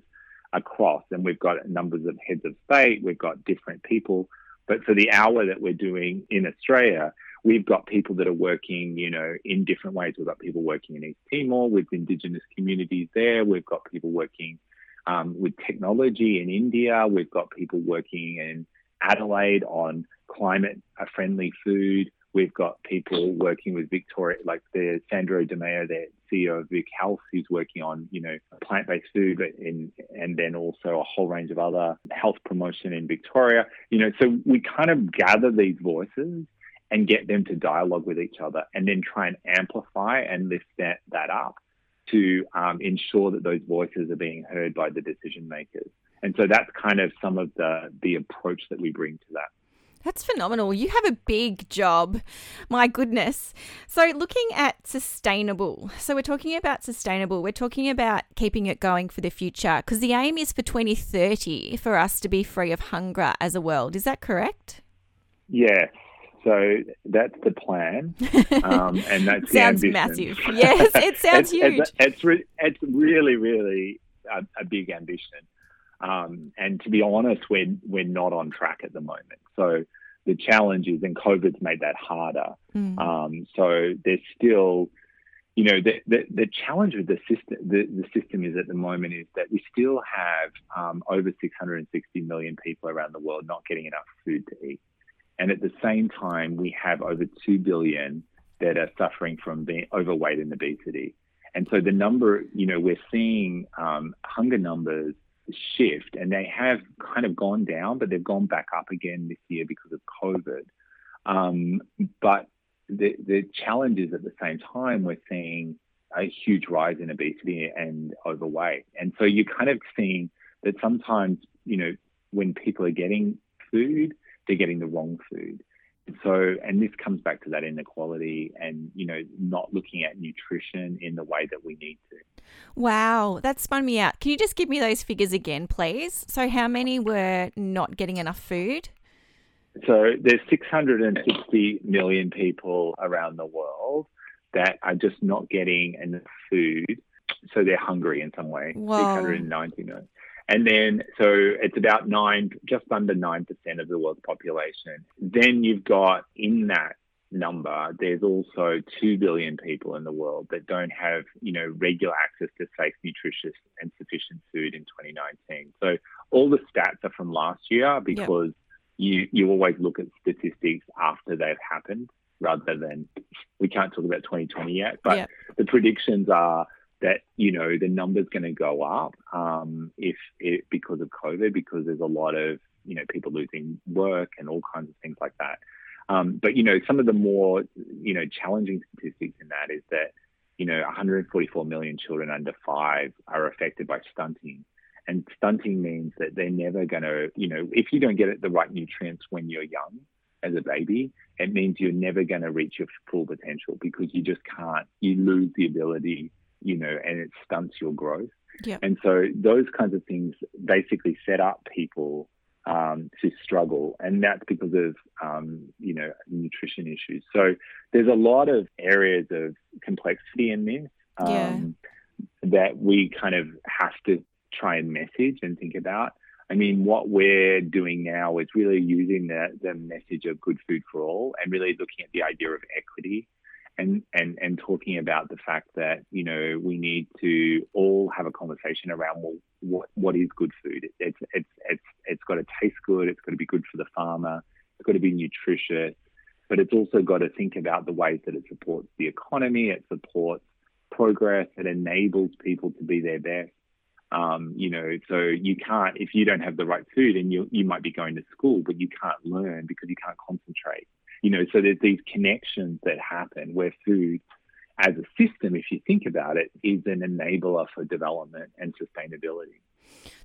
across. 0.53 1.03
And 1.11 1.25
we've 1.25 1.39
got 1.39 1.67
numbers 1.67 2.05
of 2.05 2.17
heads 2.25 2.45
of 2.45 2.53
state, 2.71 3.03
we've 3.03 3.17
got 3.17 3.43
different 3.43 3.83
people. 3.83 4.29
But 4.67 4.83
for 4.83 4.93
the 4.93 5.11
hour 5.11 5.45
that 5.47 5.61
we're 5.61 5.73
doing 5.73 6.23
in 6.29 6.45
Australia, 6.45 7.13
we've 7.43 7.65
got 7.65 7.85
people 7.85 8.15
that 8.15 8.27
are 8.27 8.33
working, 8.33 8.97
you 8.97 9.09
know, 9.09 9.35
in 9.43 9.65
different 9.65 9.95
ways. 9.95 10.13
We've 10.17 10.27
got 10.27 10.39
people 10.39 10.61
working 10.61 10.95
in 10.95 11.03
East 11.03 11.19
Timor 11.33 11.69
with 11.69 11.87
Indigenous 11.91 12.43
communities 12.55 13.09
there. 13.13 13.43
We've 13.43 13.65
got 13.65 13.83
people 13.91 14.11
working 14.11 14.59
um, 15.07 15.35
with 15.39 15.53
technology 15.65 16.41
in 16.41 16.49
India. 16.49 17.07
We've 17.09 17.31
got 17.31 17.49
people 17.49 17.79
working 17.79 18.37
in 18.37 18.67
Adelaide 19.01 19.63
on 19.63 20.05
climate 20.27 20.79
friendly 21.15 21.51
food. 21.63 22.11
We've 22.33 22.53
got 22.53 22.83
people 22.83 23.31
working 23.31 23.73
with 23.73 23.89
Victoria, 23.89 24.37
like 24.45 24.61
the 24.73 25.01
Sandro 25.09 25.43
Demaio, 25.43 25.87
the 25.87 26.07
CEO 26.31 26.59
of 26.59 26.69
Vic 26.69 26.85
Health, 26.99 27.19
who's 27.31 27.47
working 27.49 27.81
on, 27.81 28.07
you 28.11 28.21
know, 28.21 28.37
plant-based 28.63 29.07
food, 29.13 29.41
in, 29.57 29.91
and 30.13 30.35
then 30.35 30.53
also 30.53 30.99
a 30.99 31.03
whole 31.03 31.27
range 31.27 31.49
of 31.49 31.57
other 31.57 31.97
health 32.11 32.35
promotion 32.45 32.93
in 32.93 33.07
Victoria. 33.07 33.65
You 33.89 33.99
know, 33.99 34.11
so 34.21 34.37
we 34.45 34.59
kind 34.59 34.91
of 34.91 35.11
gather 35.11 35.51
these 35.51 35.77
voices 35.81 36.45
and 36.91 37.07
get 37.07 37.27
them 37.27 37.43
to 37.45 37.55
dialogue 37.55 38.05
with 38.05 38.19
each 38.19 38.39
other, 38.39 38.63
and 38.73 38.87
then 38.87 39.01
try 39.01 39.27
and 39.27 39.37
amplify 39.45 40.19
and 40.19 40.49
lift 40.49 40.65
that, 40.77 40.99
that 41.11 41.29
up 41.29 41.55
to 42.11 42.45
um, 42.53 42.79
ensure 42.81 43.31
that 43.31 43.43
those 43.43 43.61
voices 43.67 44.09
are 44.11 44.15
being 44.15 44.43
heard 44.43 44.73
by 44.73 44.89
the 44.89 45.01
decision 45.01 45.47
makers. 45.47 45.89
And 46.23 46.33
so 46.37 46.47
that's 46.47 46.69
kind 46.81 46.99
of 46.99 47.11
some 47.21 47.37
of 47.37 47.51
the 47.55 47.91
the 48.01 48.15
approach 48.15 48.61
that 48.69 48.81
we 48.81 48.91
bring 48.91 49.17
to 49.17 49.33
that. 49.33 49.49
That's 50.03 50.23
phenomenal. 50.23 50.73
You 50.73 50.89
have 50.89 51.05
a 51.05 51.17
big 51.25 51.69
job. 51.69 52.21
My 52.69 52.87
goodness. 52.87 53.53
So, 53.87 54.13
looking 54.15 54.47
at 54.55 54.87
sustainable. 54.87 55.91
So, 55.99 56.15
we're 56.15 56.21
talking 56.21 56.55
about 56.55 56.83
sustainable. 56.83 57.43
We're 57.43 57.51
talking 57.51 57.89
about 57.89 58.23
keeping 58.35 58.67
it 58.67 58.79
going 58.79 59.09
for 59.09 59.21
the 59.21 59.29
future 59.29 59.83
because 59.85 59.99
the 59.99 60.13
aim 60.13 60.37
is 60.37 60.53
for 60.53 60.61
2030 60.61 61.77
for 61.77 61.97
us 61.97 62.19
to 62.21 62.29
be 62.29 62.41
free 62.41 62.71
of 62.71 62.79
hunger 62.79 63.33
as 63.41 63.53
a 63.53 63.61
world. 63.61 63.95
Is 63.95 64.05
that 64.05 64.21
correct? 64.21 64.81
Yeah. 65.49 65.87
So 66.43 66.77
that's 67.05 67.33
the 67.43 67.51
plan, 67.51 68.15
um, 68.63 69.03
and 69.09 69.27
that's 69.27 69.51
sounds 69.51 69.81
the 69.81 69.91
massive. 69.91 70.37
Yes, 70.53 70.91
it 70.95 71.17
sounds 71.17 71.51
it's, 71.51 71.51
huge. 71.51 71.79
It's, 71.79 71.91
it's, 71.99 72.23
re- 72.23 72.45
it's 72.59 72.77
really, 72.81 73.35
really 73.35 73.99
a, 74.31 74.45
a 74.59 74.65
big 74.65 74.89
ambition. 74.89 75.39
Um, 75.99 76.51
and 76.57 76.79
to 76.81 76.89
be 76.89 77.01
honest, 77.01 77.49
we're 77.49 77.75
we're 77.87 78.03
not 78.03 78.33
on 78.33 78.51
track 78.51 78.81
at 78.83 78.93
the 78.93 79.01
moment. 79.01 79.39
So 79.55 79.83
the 80.27 80.35
challenge 80.35 80.87
is, 80.87 81.01
and 81.01 81.15
COVID's 81.15 81.61
made 81.61 81.79
that 81.79 81.95
harder. 81.95 82.53
Mm. 82.75 82.99
Um, 82.99 83.47
so 83.55 83.93
there's 84.03 84.19
still, 84.35 84.89
you 85.55 85.63
know, 85.63 85.81
the, 85.81 86.01
the, 86.05 86.25
the 86.29 86.47
challenge 86.47 86.95
with 86.95 87.07
the 87.07 87.17
system 87.27 87.57
the, 87.65 87.87
the 87.87 88.03
system 88.13 88.45
is 88.45 88.55
at 88.57 88.67
the 88.67 88.75
moment 88.75 89.13
is 89.13 89.25
that 89.35 89.45
we 89.49 89.63
still 89.71 90.01
have 90.05 90.51
um, 90.75 91.01
over 91.09 91.31
660 91.41 92.21
million 92.21 92.57
people 92.61 92.89
around 92.89 93.15
the 93.15 93.19
world 93.19 93.47
not 93.47 93.65
getting 93.67 93.85
enough 93.85 94.05
food 94.23 94.45
to 94.49 94.65
eat, 94.65 94.81
and 95.39 95.51
at 95.51 95.61
the 95.61 95.71
same 95.83 96.09
time 96.09 96.57
we 96.57 96.75
have 96.81 97.01
over 97.01 97.25
two 97.45 97.59
billion 97.59 98.23
that 98.59 98.77
are 98.77 98.89
suffering 98.97 99.37
from 99.43 99.63
being 99.65 99.85
overweight 99.93 100.39
and 100.39 100.51
obesity. 100.51 101.15
And 101.53 101.67
so 101.71 101.79
the 101.81 101.91
number, 101.91 102.43
you 102.53 102.65
know, 102.65 102.79
we're 102.79 102.99
seeing 103.11 103.65
um, 103.77 104.13
hunger 104.23 104.57
numbers 104.57 105.15
shift, 105.75 106.15
and 106.15 106.31
they 106.31 106.45
have 106.45 106.79
kind 106.99 107.25
of 107.25 107.35
gone 107.35 107.65
down, 107.65 107.97
but 107.97 108.09
they've 108.09 108.23
gone 108.23 108.45
back 108.45 108.67
up 108.75 108.89
again 108.91 109.27
this 109.27 109.37
year 109.47 109.65
because 109.67 109.91
of 109.91 110.01
COVID. 110.21 110.65
Um, 111.25 111.81
but 112.21 112.47
the, 112.89 113.15
the 113.25 113.47
challenge 113.53 113.99
is 113.99 114.13
at 114.13 114.23
the 114.23 114.33
same 114.41 114.59
time, 114.59 115.03
we're 115.03 115.17
seeing 115.29 115.77
a 116.15 116.23
huge 116.45 116.67
rise 116.69 116.97
in 116.99 117.09
obesity 117.09 117.71
and 117.75 118.13
overweight. 118.25 118.85
And 118.99 119.13
so 119.17 119.25
you're 119.25 119.45
kind 119.45 119.69
of 119.69 119.79
seeing 119.95 120.29
that 120.63 120.75
sometimes, 120.81 121.39
you 121.65 121.77
know, 121.77 121.95
when 122.31 122.53
people 122.53 122.85
are 122.85 122.91
getting 122.91 123.37
food, 123.71 124.13
they're 124.47 124.57
getting 124.57 124.79
the 124.79 124.87
wrong 124.87 125.19
food. 125.29 125.63
And 126.07 126.17
So, 126.23 126.55
and 126.63 126.81
this 126.81 126.91
comes 127.03 127.21
back 127.21 127.43
to 127.43 127.49
that 127.51 127.63
inequality 127.63 128.53
and, 128.59 128.91
you 128.95 129.05
know, 129.05 129.21
not 129.37 129.73
looking 129.73 130.03
at 130.03 130.17
nutrition 130.19 130.97
in 131.01 131.15
the 131.15 131.23
way 131.23 131.47
that 131.51 131.65
we 131.65 131.75
need 131.75 131.99
to. 132.11 132.17
Wow, 132.75 133.39
that 133.43 133.59
spun 133.59 133.85
me 133.85 133.99
out. 133.99 134.19
Can 134.19 134.31
you 134.31 134.37
just 134.37 134.55
give 134.55 134.69
me 134.69 134.79
those 134.79 135.03
figures 135.03 135.33
again, 135.33 135.67
please? 135.67 136.25
So, 136.29 136.49
how 136.49 136.67
many 136.67 136.99
were 136.99 137.51
not 137.55 137.97
getting 137.97 138.17
enough 138.17 138.39
food? 138.39 138.89
So, 139.85 140.13
there's 140.19 140.39
660 140.49 141.81
million 141.83 142.29
people 142.29 142.95
around 142.99 143.37
the 143.37 143.45
world 143.45 144.07
that 144.53 144.79
are 144.81 144.95
just 144.95 145.21
not 145.21 145.49
getting 145.49 145.95
enough 145.95 146.21
food. 146.49 147.01
So, 147.53 147.65
they're 147.65 147.77
hungry 147.77 148.21
in 148.21 148.31
some 148.33 148.49
way. 148.49 148.73
Whoa. 148.75 148.97
690 148.97 149.83
million. 149.83 150.07
And 150.49 150.65
then, 150.65 151.03
so 151.17 151.25
it's 151.27 151.77
about 151.77 152.07
nine, 152.07 152.51
just 152.65 152.85
under 152.89 153.13
9% 153.13 153.45
of 153.79 153.87
the 153.87 153.99
world's 153.99 154.21
population. 154.25 155.05
Then 155.19 155.63
you've 155.63 155.83
got 155.83 156.23
in 156.35 156.67
that 156.67 156.95
number, 157.31 157.93
there's 157.99 158.23
also 158.23 158.81
2 159.01 159.17
billion 159.17 159.57
people 159.57 159.95
in 159.95 160.03
the 160.03 160.11
world 160.11 160.47
that 160.51 160.65
don't 160.65 160.91
have, 160.91 161.23
you 161.41 161.51
know, 161.51 161.73
regular 161.77 162.13
access 162.15 162.47
to 162.57 162.67
safe, 162.79 162.93
nutritious 163.03 163.57
and 163.81 163.91
sufficient 163.97 164.39
food 164.53 164.73
in 164.73 164.81
2019. 164.81 165.73
So 165.81 165.97
all 166.31 166.49
the 166.49 166.59
stats 166.73 167.03
are 167.03 167.11
from 167.11 167.33
last 167.33 167.61
year 167.69 167.99
because 167.99 168.51
you, 168.95 169.27
you 169.31 169.49
always 169.49 169.75
look 169.79 169.99
at 169.99 170.05
statistics 170.21 170.85
after 170.99 171.35
they've 171.35 171.57
happened 171.69 172.09
rather 172.39 172.77
than, 172.77 173.07
we 173.59 173.67
can't 173.67 173.91
talk 173.93 174.05
about 174.05 174.23
2020 174.23 174.71
yet, 174.71 174.99
but 175.03 175.29
the 175.57 175.65
predictions 175.65 176.29
are 176.29 176.67
that 177.01 177.21
you 177.35 177.51
know 177.51 177.77
the 177.79 177.87
number's 177.87 178.27
going 178.29 178.43
to 178.43 178.51
go 178.51 178.81
up 178.83 179.15
um, 179.33 179.91
if 179.97 180.15
it, 180.39 180.65
because 180.69 181.01
of 181.01 181.09
COVID, 181.09 181.53
because 181.53 181.85
there's 181.85 181.99
a 181.99 182.05
lot 182.05 182.35
of 182.35 182.59
you 182.85 182.95
know 182.95 183.03
people 183.09 183.31
losing 183.31 183.79
work 183.87 184.31
and 184.39 184.49
all 184.49 184.61
kinds 184.73 184.89
of 184.89 184.95
things 185.01 185.17
like 185.21 185.33
that. 185.39 185.59
Um, 186.09 186.39
but 186.41 186.55
you 186.55 186.63
know 186.63 186.79
some 186.87 186.99
of 186.99 187.05
the 187.05 187.13
more 187.13 187.63
you 187.75 188.13
know 188.13 188.25
challenging 188.25 188.81
statistics 188.93 189.35
in 189.41 189.49
that 189.49 189.73
is 189.73 189.83
that 189.91 190.11
you 190.57 190.65
know 190.65 190.81
144 190.81 191.65
million 191.65 191.97
children 191.97 192.31
under 192.31 192.53
five 192.65 193.13
are 193.27 193.47
affected 193.47 193.87
by 193.87 193.99
stunting. 194.11 194.65
And 195.09 195.25
stunting 195.37 195.81
means 195.81 196.11
that 196.17 196.35
they're 196.35 196.49
never 196.49 196.85
going 196.85 197.03
to, 197.03 197.31
you 197.37 197.47
know, 197.47 197.69
if 197.71 197.93
you 197.93 197.99
don't 198.01 198.17
get 198.17 198.41
the 198.41 198.49
right 198.49 198.69
nutrients 198.69 199.23
when 199.29 199.49
you're 199.49 199.63
young 199.63 200.01
as 200.43 200.53
a 200.53 200.61
baby, 200.61 201.11
it 201.39 201.53
means 201.53 201.77
you're 201.79 201.93
never 201.93 202.25
going 202.25 202.41
to 202.41 202.51
reach 202.51 202.75
your 202.77 202.89
full 203.09 203.25
potential 203.25 203.77
because 203.79 204.13
you 204.13 204.21
just 204.21 204.41
can't, 204.43 204.85
you 204.99 205.15
lose 205.15 205.49
the 205.55 205.65
ability 205.65 206.31
you 206.61 206.77
know, 206.77 206.97
and 207.03 207.19
it 207.19 207.29
stunts 207.43 207.75
your 207.81 207.93
growth. 207.93 208.29
Yep. 208.63 208.79
And 208.81 208.97
so 209.03 209.25
those 209.35 209.65
kinds 209.77 209.93
of 209.93 210.03
things 210.05 210.33
basically 210.63 211.17
set 211.25 211.39
up 211.39 211.67
people 211.73 212.29
um, 212.65 213.09
to 213.21 213.31
struggle, 213.43 213.95
and 213.99 214.23
that's 214.23 214.41
because 214.47 214.73
of 214.73 214.95
um, 215.23 215.69
you 215.79 215.93
know 215.93 216.11
nutrition 216.27 216.87
issues. 216.87 217.23
So 217.33 217.55
there's 217.93 218.07
a 218.07 218.15
lot 218.15 218.49
of 218.49 218.67
areas 218.77 219.27
of 219.31 219.55
complexity 219.81 220.51
in 220.51 220.65
this 220.65 220.89
um, 221.17 221.75
yeah. 222.43 222.49
that 222.49 222.77
we 222.77 223.09
kind 223.09 223.35
of 223.35 223.47
have 223.65 223.93
to 224.07 224.23
try 224.53 224.77
and 224.77 224.91
message 224.91 225.39
and 225.41 225.57
think 225.57 225.75
about. 225.75 226.13
I 226.49 226.55
mean, 226.55 226.85
what 226.85 227.09
we're 227.09 227.59
doing 227.61 228.03
now 228.03 228.37
is 228.37 228.47
really 228.55 228.79
using 228.79 229.27
the, 229.27 229.47
the 229.61 229.73
message 229.73 230.25
of 230.25 230.39
good 230.39 230.57
food 230.67 230.81
for 230.89 231.03
all 231.03 231.35
and 231.41 231.51
really 231.51 231.75
looking 231.77 232.05
at 232.05 232.09
the 232.13 232.23
idea 232.23 232.51
of 232.51 232.61
equity 232.75 233.27
and, 233.77 234.03
and, 234.13 234.39
and 234.41 234.57
talking 234.57 234.97
about 234.97 235.29
the 235.29 235.37
fact 235.45 235.69
that, 235.75 235.99
you 236.11 236.23
know, 236.23 236.59
we 236.61 236.77
need 236.77 237.07
to 237.21 237.65
all 237.73 238.09
have 238.15 238.25
a 238.25 238.31
conversation 238.31 238.89
around, 238.89 239.21
well, 239.21 239.35
what, 239.59 239.89
what 239.93 240.15
is 240.15 240.29
good 240.35 240.51
food? 240.63 240.87
It's, 240.99 241.17
it's, 241.31 241.49
it's, 241.69 241.83
it's 242.05 242.23
got 242.27 242.35
to 242.35 242.45
taste 242.61 242.77
good. 242.85 243.07
It's 243.07 243.21
got 243.21 243.31
to 243.31 243.37
be 243.37 243.45
good 243.45 243.63
for 243.71 243.77
the 243.77 243.85
farmer. 243.95 244.43
It's 244.79 244.85
got 244.85 244.93
to 244.93 244.99
be 244.99 245.11
nutritious, 245.11 245.95
but 246.49 246.59
it's 246.59 246.73
also 246.73 247.01
got 247.01 247.19
to 247.19 247.29
think 247.29 247.55
about 247.55 247.85
the 247.85 247.93
ways 247.93 248.19
that 248.25 248.35
it 248.35 248.43
supports 248.49 248.87
the 248.97 249.07
economy. 249.07 249.69
It 249.69 249.85
supports 249.89 250.43
progress. 250.91 251.47
It 251.57 251.67
enables 251.67 252.31
people 252.39 252.71
to 252.71 252.83
be 252.83 253.01
their 253.01 253.19
best. 253.19 253.51
Um, 254.11 254.53
you 254.55 254.69
know, 254.69 254.97
so 255.09 255.19
you 255.19 255.55
can't, 255.57 255.97
if 255.97 256.15
you 256.15 256.23
don't 256.25 256.39
have 256.39 256.55
the 256.55 256.65
right 256.65 256.85
food 256.95 257.17
and 257.17 257.31
you, 257.31 257.47
you 257.51 257.65
might 257.65 257.83
be 257.83 257.91
going 257.91 258.15
to 258.15 258.23
school, 258.31 258.63
but 258.65 258.79
you 258.79 258.87
can't 258.87 259.23
learn 259.25 259.65
because 259.67 259.89
you 259.89 259.95
can't 260.03 260.17
concentrate 260.17 260.87
you 261.21 261.29
know, 261.29 261.45
so 261.51 261.61
there's 261.61 261.79
these 261.81 261.99
connections 262.11 262.79
that 262.83 262.97
happen 262.99 263.53
where 263.53 263.73
food 263.85 264.21
as 264.79 264.93
a 264.95 265.03
system, 265.17 265.55
if 265.55 265.65
you 265.71 265.79
think 265.87 266.03
about 266.05 266.37
it, 266.37 266.51
is 266.63 266.81
an 266.85 266.99
enabler 266.99 267.65
for 267.73 267.83
development 267.83 268.51
and 268.57 268.75
sustainability. 268.75 269.59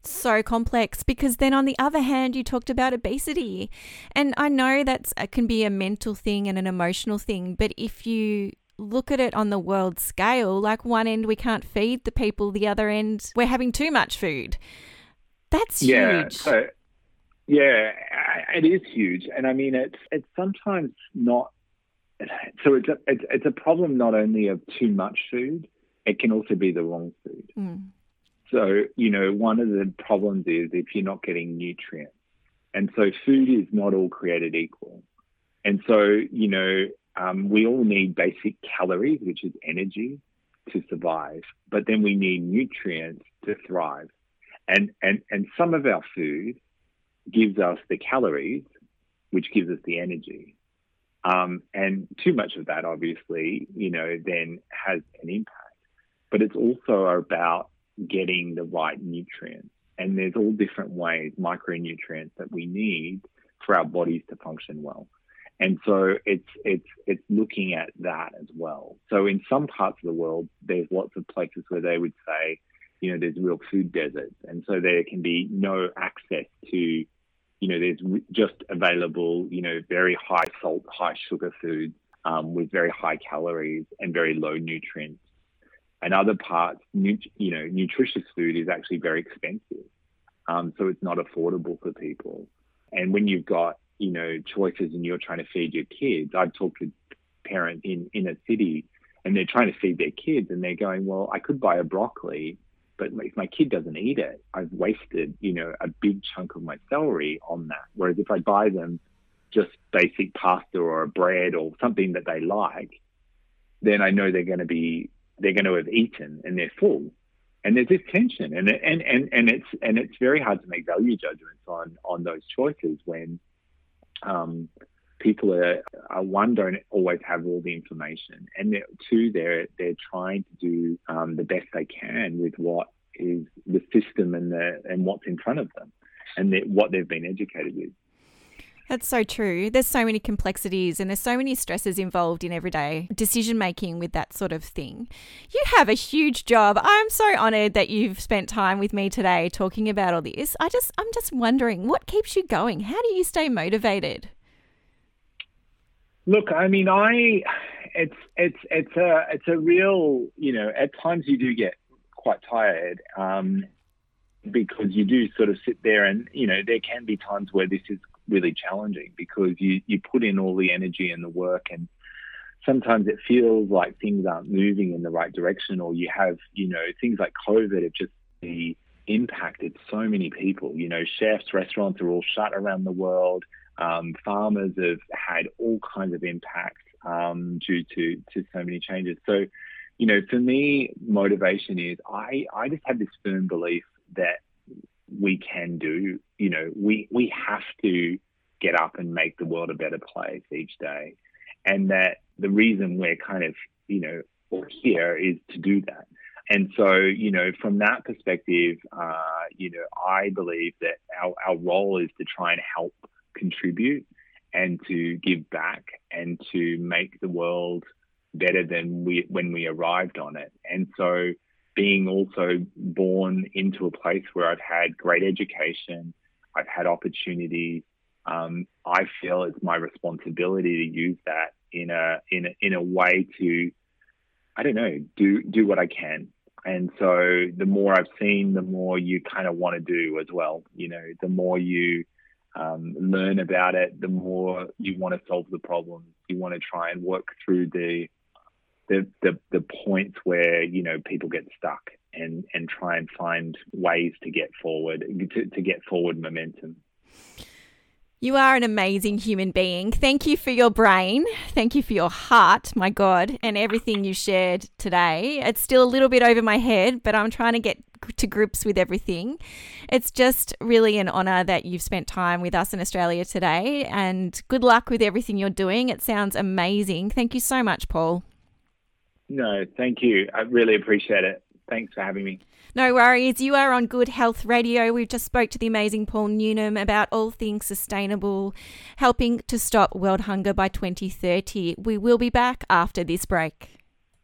So 0.03 0.43
complex 0.43 1.03
because 1.03 1.37
then 1.37 1.55
on 1.55 1.65
the 1.65 1.77
other 1.79 2.01
hand, 2.01 2.37
you 2.37 2.45
talked 2.45 2.69
about 2.69 2.93
obesity. 2.93 3.71
And 4.13 4.35
I 4.37 4.49
know 4.49 4.85
that 4.85 5.13
can 5.31 5.47
be 5.47 5.65
a 5.65 5.71
mental 5.71 6.15
thing 6.15 6.49
and 6.49 6.59
an 6.59 6.67
emotional 6.67 7.19
thing, 7.19 7.55
but 7.55 7.73
if 7.77 8.07
you 8.07 8.53
look 8.79 9.11
at 9.11 9.21
it 9.21 9.33
on 9.33 9.51
the 9.51 9.59
world 9.59 10.01
scale, 10.01 10.61
like 10.61 10.85
one 10.85 11.07
end 11.07 11.27
we 11.27 11.37
can't 11.37 11.65
feed 11.65 12.05
the 12.05 12.13
people, 12.13 12.51
the 12.51 12.67
other 12.67 12.89
end 12.89 13.31
we're 13.37 13.47
having 13.47 13.73
too 13.73 13.91
much 13.91 14.19
food. 14.19 14.59
That's 15.51 15.83
yeah, 15.83 16.23
huge. 16.23 16.35
So 16.35 16.67
yeah, 17.53 17.93
it 18.55 18.65
is 18.65 18.81
huge, 18.95 19.29
and 19.37 19.47
I 19.47 19.53
mean 19.53 19.75
it's 19.75 19.99
it's 20.11 20.27
sometimes 20.35 20.93
not. 21.15 21.53
So 22.65 22.75
it's 22.75 22.89
a 22.89 22.97
it's, 23.07 23.25
it's 23.31 23.45
a 23.45 23.51
problem 23.51 23.99
not 23.99 24.15
only 24.15 24.49
of 24.49 24.63
too 24.79 24.89
much 24.89 25.19
food, 25.31 25.69
it 26.07 26.19
can 26.19 26.33
also 26.33 26.55
be 26.55 26.73
the 26.73 26.83
wrong 26.83 27.13
food. 27.23 27.51
Mm. 27.59 27.89
So 28.51 28.85
you 28.97 29.11
know 29.11 29.33
one 29.33 29.61
of 29.61 29.69
the 29.69 29.93
problems 29.99 30.47
is 30.47 30.71
if 30.73 30.95
you're 30.95 31.05
not 31.05 31.23
getting 31.23 31.59
nutrients, 31.59 32.15
and 32.73 32.91
so 32.97 33.11
food 33.27 33.51
is 33.51 33.67
not 33.71 33.93
all 33.93 34.09
created 34.09 34.55
equal, 34.55 35.03
and 35.63 35.83
so 35.87 36.01
you 36.01 36.49
know 36.49 36.87
um, 37.17 37.51
we 37.51 37.67
all 37.67 37.85
need 37.85 38.15
basic 38.15 38.57
calories, 38.79 39.21
which 39.21 39.45
is 39.45 39.53
energy, 39.63 40.21
to 40.73 40.83
survive, 40.89 41.43
but 41.71 41.87
then 41.87 42.01
we 42.01 42.17
need 42.17 42.43
nutrients 42.43 43.27
to 43.45 43.57
thrive, 43.67 44.09
and 44.67 44.93
and 45.03 45.21
and 45.31 45.49
some 45.59 45.75
of 45.75 45.85
our 45.85 46.01
food 46.15 46.57
gives 47.31 47.59
us 47.59 47.79
the 47.89 47.99
calories, 47.99 48.65
which 49.31 49.53
gives 49.53 49.71
us 49.71 49.79
the 49.85 49.99
energy. 49.99 50.57
Um, 51.25 51.63
and 51.73 52.09
too 52.23 52.33
much 52.33 52.57
of 52.57 52.67
that, 52.67 52.85
obviously, 52.85 53.69
you 53.75 53.91
know, 53.91 54.19
then 54.25 54.59
has 54.71 55.01
an 55.23 55.29
impact. 55.29 55.59
But 56.31 56.43
it's 56.43 56.57
also 56.57 57.07
about 57.07 57.69
getting 58.09 58.55
the 58.55 58.65
right 58.65 59.01
nutrients. 59.01 59.69
And 59.99 60.19
there's 60.19 60.35
all 60.35 60.53
different 60.53 60.91
ways, 60.91 61.33
micronutrients 61.39 62.31
that 62.39 62.51
we 62.51 62.67
need 62.67 63.21
for 63.65 63.77
our 63.77 63.85
bodies 63.85 64.23
to 64.31 64.37
function 64.37 64.83
well. 64.83 65.07
And 65.61 65.79
so 65.87 66.17
it's 66.27 66.49
it's 66.65 66.89
it's 67.07 67.23
looking 67.31 67.75
at 67.75 67.91
that 68.01 68.33
as 68.41 68.49
well. 68.57 68.97
So 69.11 69.27
in 69.27 69.43
some 69.49 69.69
parts 69.69 69.99
of 70.03 70.09
the 70.09 70.13
world, 70.13 70.49
there's 70.63 70.89
lots 70.91 71.13
of 71.17 71.29
places 71.29 71.63
where 71.69 71.81
they 71.81 71.99
would 71.99 72.15
say, 72.27 72.59
you 73.03 73.13
know, 73.13 73.19
there's 73.19 73.37
real 73.37 73.59
food 73.71 73.93
deserts, 73.93 74.35
and 74.45 74.65
so 74.67 74.81
there 74.81 75.05
can 75.05 75.21
be 75.21 75.47
no 75.51 75.91
access 75.95 76.47
to 76.71 77.05
you 77.63 77.69
know, 77.69 77.79
there's 77.79 78.01
just 78.33 78.55
available, 78.69 79.47
you 79.49 79.63
know, 79.63 79.79
very 79.89 80.19
high 80.21 80.47
salt, 80.61 80.83
high 80.89 81.15
sugar 81.29 81.53
foods 81.61 81.95
um, 82.25 82.55
with 82.55 82.73
very 82.73 82.91
high 82.91 83.17
calories 83.17 83.85
and 84.01 84.13
very 84.13 84.35
low 84.35 84.55
nutrients. 84.55 85.21
And 86.03 86.13
other 86.13 86.35
parts, 86.35 86.81
you 86.93 87.21
know, 87.39 87.65
nutritious 87.71 88.25
food 88.35 88.57
is 88.57 88.69
actually 88.69 88.97
very 88.97 89.21
expensive. 89.21 89.87
Um, 90.49 90.73
so 90.77 90.89
it's 90.89 91.05
not 91.05 91.19
affordable 91.19 91.81
for 91.81 91.93
people. 91.93 92.49
And 92.91 93.13
when 93.13 93.29
you've 93.29 93.47
got, 93.47 93.79
you 93.99 94.11
know, 94.11 94.41
choices 94.41 94.93
and 94.93 95.07
you're 95.07 95.19
trying 95.19 95.39
to 95.39 95.47
feed 95.53 95.73
your 95.73 95.85
kids, 95.85 96.33
I've 96.35 96.53
talked 96.53 96.81
to 96.81 96.91
parents 97.47 97.83
in, 97.85 98.11
in 98.13 98.27
a 98.27 98.35
city 98.49 98.87
and 99.25 99.37
they're 99.37 99.47
trying 99.47 99.73
to 99.73 99.79
feed 99.79 99.99
their 99.99 100.11
kids 100.11 100.51
and 100.51 100.65
they're 100.65 100.75
going, 100.75 101.07
well, 101.07 101.31
I 101.33 101.39
could 101.39 101.61
buy 101.61 101.77
a 101.77 101.85
broccoli, 101.85 102.59
but 103.11 103.25
if 103.27 103.37
my 103.37 103.47
kid 103.47 103.71
doesn't 103.71 103.97
eat 103.97 104.19
it, 104.19 104.43
I've 104.55 104.73
wasted, 104.73 105.35
you 105.41 105.53
know, 105.53 105.75
a 105.81 105.89
big 105.89 106.23
chunk 106.23 106.55
of 106.55 106.63
my 106.63 106.77
salary 106.89 107.41
on 107.47 107.69
that. 107.69 107.85
Whereas 107.95 108.19
if 108.19 108.31
I 108.31 108.39
buy 108.39 108.69
them 108.69 109.01
just 109.51 109.71
basic 109.93 110.35
pasta 110.35 110.79
or 110.79 111.03
a 111.03 111.09
bread 111.09 111.55
or 111.55 111.73
something 111.81 112.13
that 112.13 112.25
they 112.27 112.41
like, 112.41 113.01
then 113.83 114.01
I 114.01 114.11
know 114.11 114.31
they're 114.31 114.45
going 114.45 114.61
to 114.61 114.65
be 114.65 115.11
they're 115.39 115.53
going 115.53 115.65
to 115.65 115.75
have 115.75 115.89
eaten 115.89 116.43
and 116.45 116.57
they're 116.57 116.73
full. 116.79 117.11
And 117.65 117.77
there's 117.77 117.89
this 117.89 118.01
tension, 118.11 118.57
and 118.57 118.69
and 118.69 119.03
and 119.03 119.29
and 119.33 119.49
it's 119.49 119.67
and 119.83 119.97
it's 119.97 120.15
very 120.19 120.41
hard 120.41 120.63
to 120.63 120.69
make 120.69 120.85
value 120.85 121.17
judgments 121.17 121.63
on 121.69 121.97
on 122.05 122.25
those 122.25 122.45
choices 122.47 122.99
when 123.05 123.39
um, 124.25 124.69
people 125.23 125.55
are, 125.55 125.83
are, 126.11 126.23
one 126.23 126.55
don't 126.55 126.79
always 126.91 127.21
have 127.27 127.47
all 127.47 127.63
the 127.65 127.75
information, 127.75 128.47
and 128.57 128.77
two 129.09 129.31
they're 129.33 129.67
they're 129.79 129.95
trying 130.11 130.45
to 130.45 130.57
do 130.61 130.99
um, 131.09 131.37
the 131.37 131.45
best 131.45 131.67
they 131.73 131.87
can 131.87 132.39
with 132.39 132.55
what 132.57 132.89
is 133.15 133.47
the 133.67 133.81
system 133.93 134.35
and 134.35 134.53
the 134.53 134.83
and 134.85 135.05
what's 135.05 135.27
in 135.27 135.39
front 135.39 135.61
of 135.61 135.71
them, 135.75 135.93
and 136.37 136.55
what 136.67 136.91
they've 136.91 137.09
been 137.09 137.25
educated 137.25 137.75
with. 137.77 137.91
That's 138.89 139.09
so 139.09 139.23
true. 139.23 139.71
There's 139.71 139.87
so 139.87 140.05
many 140.05 140.19
complexities 140.19 141.01
and 141.01 141.09
there's 141.09 141.21
so 141.21 141.37
many 141.37 141.55
stresses 141.55 141.99
involved 141.99 142.45
in 142.45 142.53
everyday 142.53 143.09
decision 143.15 143.57
making 143.57 144.01
with 144.01 144.13
that 144.13 144.35
sort 144.35 144.53
of 144.53 144.63
thing. 144.63 145.09
You 145.51 145.63
have 145.77 145.89
a 145.89 145.95
huge 145.95 146.45
job. 146.45 146.79
I'm 146.83 147.09
so 147.09 147.39
honored 147.39 147.73
that 147.75 147.89
you've 147.89 148.21
spent 148.21 148.51
time 148.51 148.79
with 148.79 148.93
me 148.93 149.09
today 149.09 149.49
talking 149.49 149.89
about 149.89 150.13
all 150.13 150.21
this. 150.21 150.57
I 150.61 150.69
just 150.69 150.93
I'm 150.99 151.07
just 151.15 151.33
wondering 151.33 151.89
what 151.89 152.07
keeps 152.07 152.37
you 152.37 152.47
going? 152.47 152.81
How 152.81 153.01
do 153.01 153.15
you 153.15 153.25
stay 153.25 153.49
motivated? 153.49 154.29
Look, 156.27 156.53
I 156.53 156.69
mean, 156.69 156.89
I 156.89 157.43
it's 157.95 158.15
it's 158.37 158.59
it's 158.71 158.97
a 158.97 159.27
it's 159.33 159.49
a 159.49 159.59
real, 159.59 160.27
you 160.37 160.53
know, 160.53 160.71
at 160.77 160.91
times 161.03 161.25
you 161.27 161.37
do 161.37 161.55
get 161.55 161.75
quite 162.17 162.39
tired. 162.49 163.01
Um, 163.17 163.67
because 164.51 164.87
you 164.91 165.05
do 165.05 165.31
sort 165.37 165.49
of 165.49 165.57
sit 165.65 165.83
there 165.83 166.05
and 166.05 166.29
you 166.33 166.47
know 166.47 166.61
there 166.67 166.81
can 166.81 167.05
be 167.05 167.17
times 167.17 167.51
where 167.53 167.69
this 167.69 167.83
is 167.89 167.99
really 168.29 168.53
challenging 168.53 169.13
because 169.17 169.53
you 169.59 169.81
you 169.87 170.01
put 170.01 170.25
in 170.25 170.39
all 170.39 170.57
the 170.57 170.73
energy 170.73 171.11
and 171.11 171.23
the 171.23 171.29
work 171.29 171.67
and 171.71 171.89
sometimes 172.65 173.07
it 173.07 173.17
feels 173.27 173.71
like 173.71 173.99
things 174.01 174.27
aren't 174.27 174.51
moving 174.51 174.95
in 174.95 175.03
the 175.03 175.11
right 175.11 175.33
direction 175.33 175.81
or 175.81 175.95
you 175.95 176.11
have 176.15 176.39
you 176.53 176.69
know 176.69 176.85
things 177.01 177.19
like 177.19 177.33
covid 177.47 177.83
have 177.83 177.93
just 177.93 178.13
impacted 179.07 179.77
so 179.91 179.99
many 179.99 180.31
people 180.31 180.73
you 180.75 180.89
know 180.89 181.03
chefs 181.19 181.55
restaurants 181.55 182.01
are 182.01 182.09
all 182.09 182.25
shut 182.35 182.53
around 182.55 182.85
the 182.85 182.93
world 182.93 183.45
um, 183.79 184.15
farmers 184.25 184.73
have 184.77 184.99
had 185.13 185.47
all 185.59 185.79
kinds 185.95 186.15
of 186.15 186.23
impacts 186.23 186.83
um, 187.07 187.59
due 187.67 187.85
to 187.95 188.23
to 188.33 188.45
so 188.53 188.63
many 188.63 188.79
changes 188.81 189.17
so 189.27 189.45
you 189.99 190.07
know 190.07 190.21
for 190.31 190.39
me 190.39 190.93
motivation 191.05 191.79
is 191.79 191.99
i 192.09 192.45
i 192.55 192.69
just 192.69 192.83
have 192.85 192.99
this 192.99 193.09
firm 193.25 193.47
belief 193.47 193.85
that 194.15 194.39
we 195.21 195.39
can 195.39 195.79
do. 195.79 196.19
You 196.39 196.51
know, 196.51 196.71
we 196.75 197.09
we 197.11 197.33
have 197.47 197.63
to 197.83 198.19
get 198.61 198.81
up 198.81 198.99
and 198.99 199.13
make 199.13 199.37
the 199.39 199.45
world 199.45 199.71
a 199.71 199.75
better 199.75 199.99
place 199.99 200.43
each 200.53 200.73
day, 200.81 201.15
and 201.65 201.91
that 201.91 202.19
the 202.39 202.51
reason 202.51 202.99
we're 202.99 203.17
kind 203.17 203.45
of 203.45 203.55
you 203.89 204.01
know 204.01 204.23
here 204.83 205.17
is 205.17 205.37
to 205.51 205.59
do 205.59 205.81
that. 205.83 206.07
And 206.51 206.71
so, 206.77 206.97
you 206.97 207.31
know, 207.31 207.53
from 207.63 207.79
that 207.79 208.05
perspective, 208.05 208.77
uh, 208.93 209.23
you 209.57 209.71
know, 209.71 209.85
I 210.07 210.29
believe 210.29 210.75
that 210.81 210.97
our, 211.23 211.33
our 211.47 211.57
role 211.57 212.03
is 212.03 212.11
to 212.19 212.25
try 212.25 212.53
and 212.53 212.61
help 212.77 212.93
contribute 213.35 214.07
and 214.55 214.81
to 214.87 215.17
give 215.17 215.49
back 215.51 215.85
and 216.11 216.41
to 216.53 216.79
make 216.79 217.21
the 217.21 217.29
world 217.29 217.85
better 218.35 218.65
than 218.65 219.05
we 219.05 219.27
when 219.29 219.53
we 219.53 219.67
arrived 219.67 220.19
on 220.19 220.37
it. 220.37 220.53
And 220.69 220.89
so, 220.97 221.33
being 221.75 222.09
also 222.09 222.65
born 222.77 223.47
into 223.55 223.87
a 223.87 223.91
place 223.91 224.25
where 224.35 224.51
I've 224.51 224.61
had 224.61 224.97
great 224.97 225.23
education, 225.23 226.13
I've 226.55 226.69
had 226.69 226.87
opportunities. 226.87 227.83
Um, 228.25 228.67
I 228.87 229.07
feel 229.21 229.45
it's 229.45 229.63
my 229.63 229.77
responsibility 229.77 230.87
to 230.87 230.97
use 230.97 231.19
that 231.27 231.55
in 231.73 231.91
a 231.91 232.21
in 232.31 232.47
a, 232.47 232.57
in 232.61 232.75
a 232.75 232.83
way 232.83 233.27
to, 233.39 233.71
I 234.57 234.63
don't 234.63 234.75
know, 234.75 234.99
do 235.17 235.43
do 235.43 235.67
what 235.67 235.79
I 235.79 235.87
can. 235.87 236.29
And 236.65 236.91
so 236.99 237.47
the 237.57 237.67
more 237.67 237.93
I've 237.99 238.07
seen, 238.21 238.55
the 238.55 238.63
more 238.63 238.97
you 238.97 239.21
kind 239.21 239.49
of 239.49 239.57
want 239.57 239.75
to 239.75 239.81
do 239.81 240.21
as 240.21 240.29
well. 240.33 240.63
You 240.77 240.89
know, 240.89 241.05
the 241.21 241.29
more 241.29 241.59
you 241.59 242.05
um, 242.55 242.95
learn 242.99 243.39
about 243.39 243.75
it, 243.75 244.01
the 244.01 244.09
more 244.09 244.69
you 244.79 244.99
want 244.99 245.15
to 245.15 245.21
solve 245.27 245.47
the 245.51 245.59
problems. 245.59 246.07
You 246.29 246.39
want 246.39 246.55
to 246.55 246.61
try 246.61 246.91
and 246.91 247.03
work 247.03 247.29
through 247.45 247.67
the 247.69 248.09
the, 248.89 249.07
the, 249.23 249.39
the 249.51 249.65
points 249.85 250.19
where, 250.25 250.63
you 250.63 250.83
know, 250.83 250.99
people 251.07 251.29
get 251.29 251.47
stuck 251.57 251.93
and, 252.13 252.45
and 252.53 252.69
try 252.69 252.99
and 252.99 253.09
find 253.17 253.57
ways 253.73 254.13
to 254.23 254.31
get 254.31 254.51
forward, 254.61 255.05
to, 255.35 255.47
to 255.47 255.63
get 255.63 255.83
forward 255.85 256.21
momentum. 256.21 256.77
You 258.21 258.37
are 258.37 258.55
an 258.55 258.63
amazing 258.63 259.19
human 259.19 259.51
being. 259.51 259.93
Thank 259.93 260.27
you 260.27 260.37
for 260.37 260.51
your 260.51 260.71
brain. 260.71 261.25
Thank 261.51 261.75
you 261.75 261.83
for 261.83 261.93
your 261.93 262.11
heart, 262.11 262.75
my 262.77 262.91
God, 262.91 263.39
and 263.43 263.57
everything 263.57 264.05
you 264.05 264.15
shared 264.15 264.69
today. 264.79 265.41
It's 265.41 265.61
still 265.61 265.83
a 265.83 265.85
little 265.85 266.09
bit 266.09 266.23
over 266.23 266.43
my 266.43 266.59
head, 266.59 267.03
but 267.03 267.15
I'm 267.15 267.31
trying 267.31 267.55
to 267.55 267.61
get 267.61 267.83
to 268.17 268.27
grips 268.27 268.65
with 268.65 268.79
everything. 268.79 269.39
It's 269.89 270.11
just 270.11 270.55
really 270.61 270.99
an 270.99 271.09
honour 271.09 271.45
that 271.45 271.65
you've 271.65 271.83
spent 271.83 272.07
time 272.07 272.41
with 272.41 272.55
us 272.55 272.73
in 272.73 272.81
Australia 272.81 273.25
today, 273.25 273.85
and 273.85 274.41
good 274.49 274.65
luck 274.65 274.91
with 274.91 275.03
everything 275.03 275.37
you're 275.37 275.51
doing. 275.51 275.89
It 275.89 276.03
sounds 276.03 276.37
amazing. 276.37 277.11
Thank 277.11 277.35
you 277.35 277.41
so 277.41 277.63
much, 277.63 277.89
Paul. 277.89 278.23
No, 279.29 279.65
thank 279.77 280.03
you. 280.03 280.29
I 280.35 280.41
really 280.43 280.75
appreciate 280.75 281.25
it. 281.25 281.43
Thanks 281.71 281.95
for 281.95 282.03
having 282.03 282.25
me. 282.25 282.41
No 282.75 282.95
worries. 282.95 283.41
You 283.41 283.55
are 283.55 283.73
on 283.73 283.87
Good 283.87 284.09
Health 284.09 284.45
Radio. 284.47 284.93
We've 284.93 285.09
just 285.09 285.27
spoke 285.27 285.51
to 285.51 285.59
the 285.59 285.67
amazing 285.67 286.07
Paul 286.07 286.29
Newnham 286.29 286.77
about 286.79 287.09
all 287.13 287.31
things 287.31 287.67
sustainable, 287.67 288.55
helping 288.97 289.41
to 289.49 289.59
stop 289.59 289.95
world 289.95 290.23
hunger 290.23 290.55
by 290.55 290.69
2030. 290.69 291.75
We 291.79 291.99
will 291.99 292.19
be 292.19 292.31
back 292.31 292.65
after 292.71 293.05
this 293.05 293.27
break. 293.27 293.82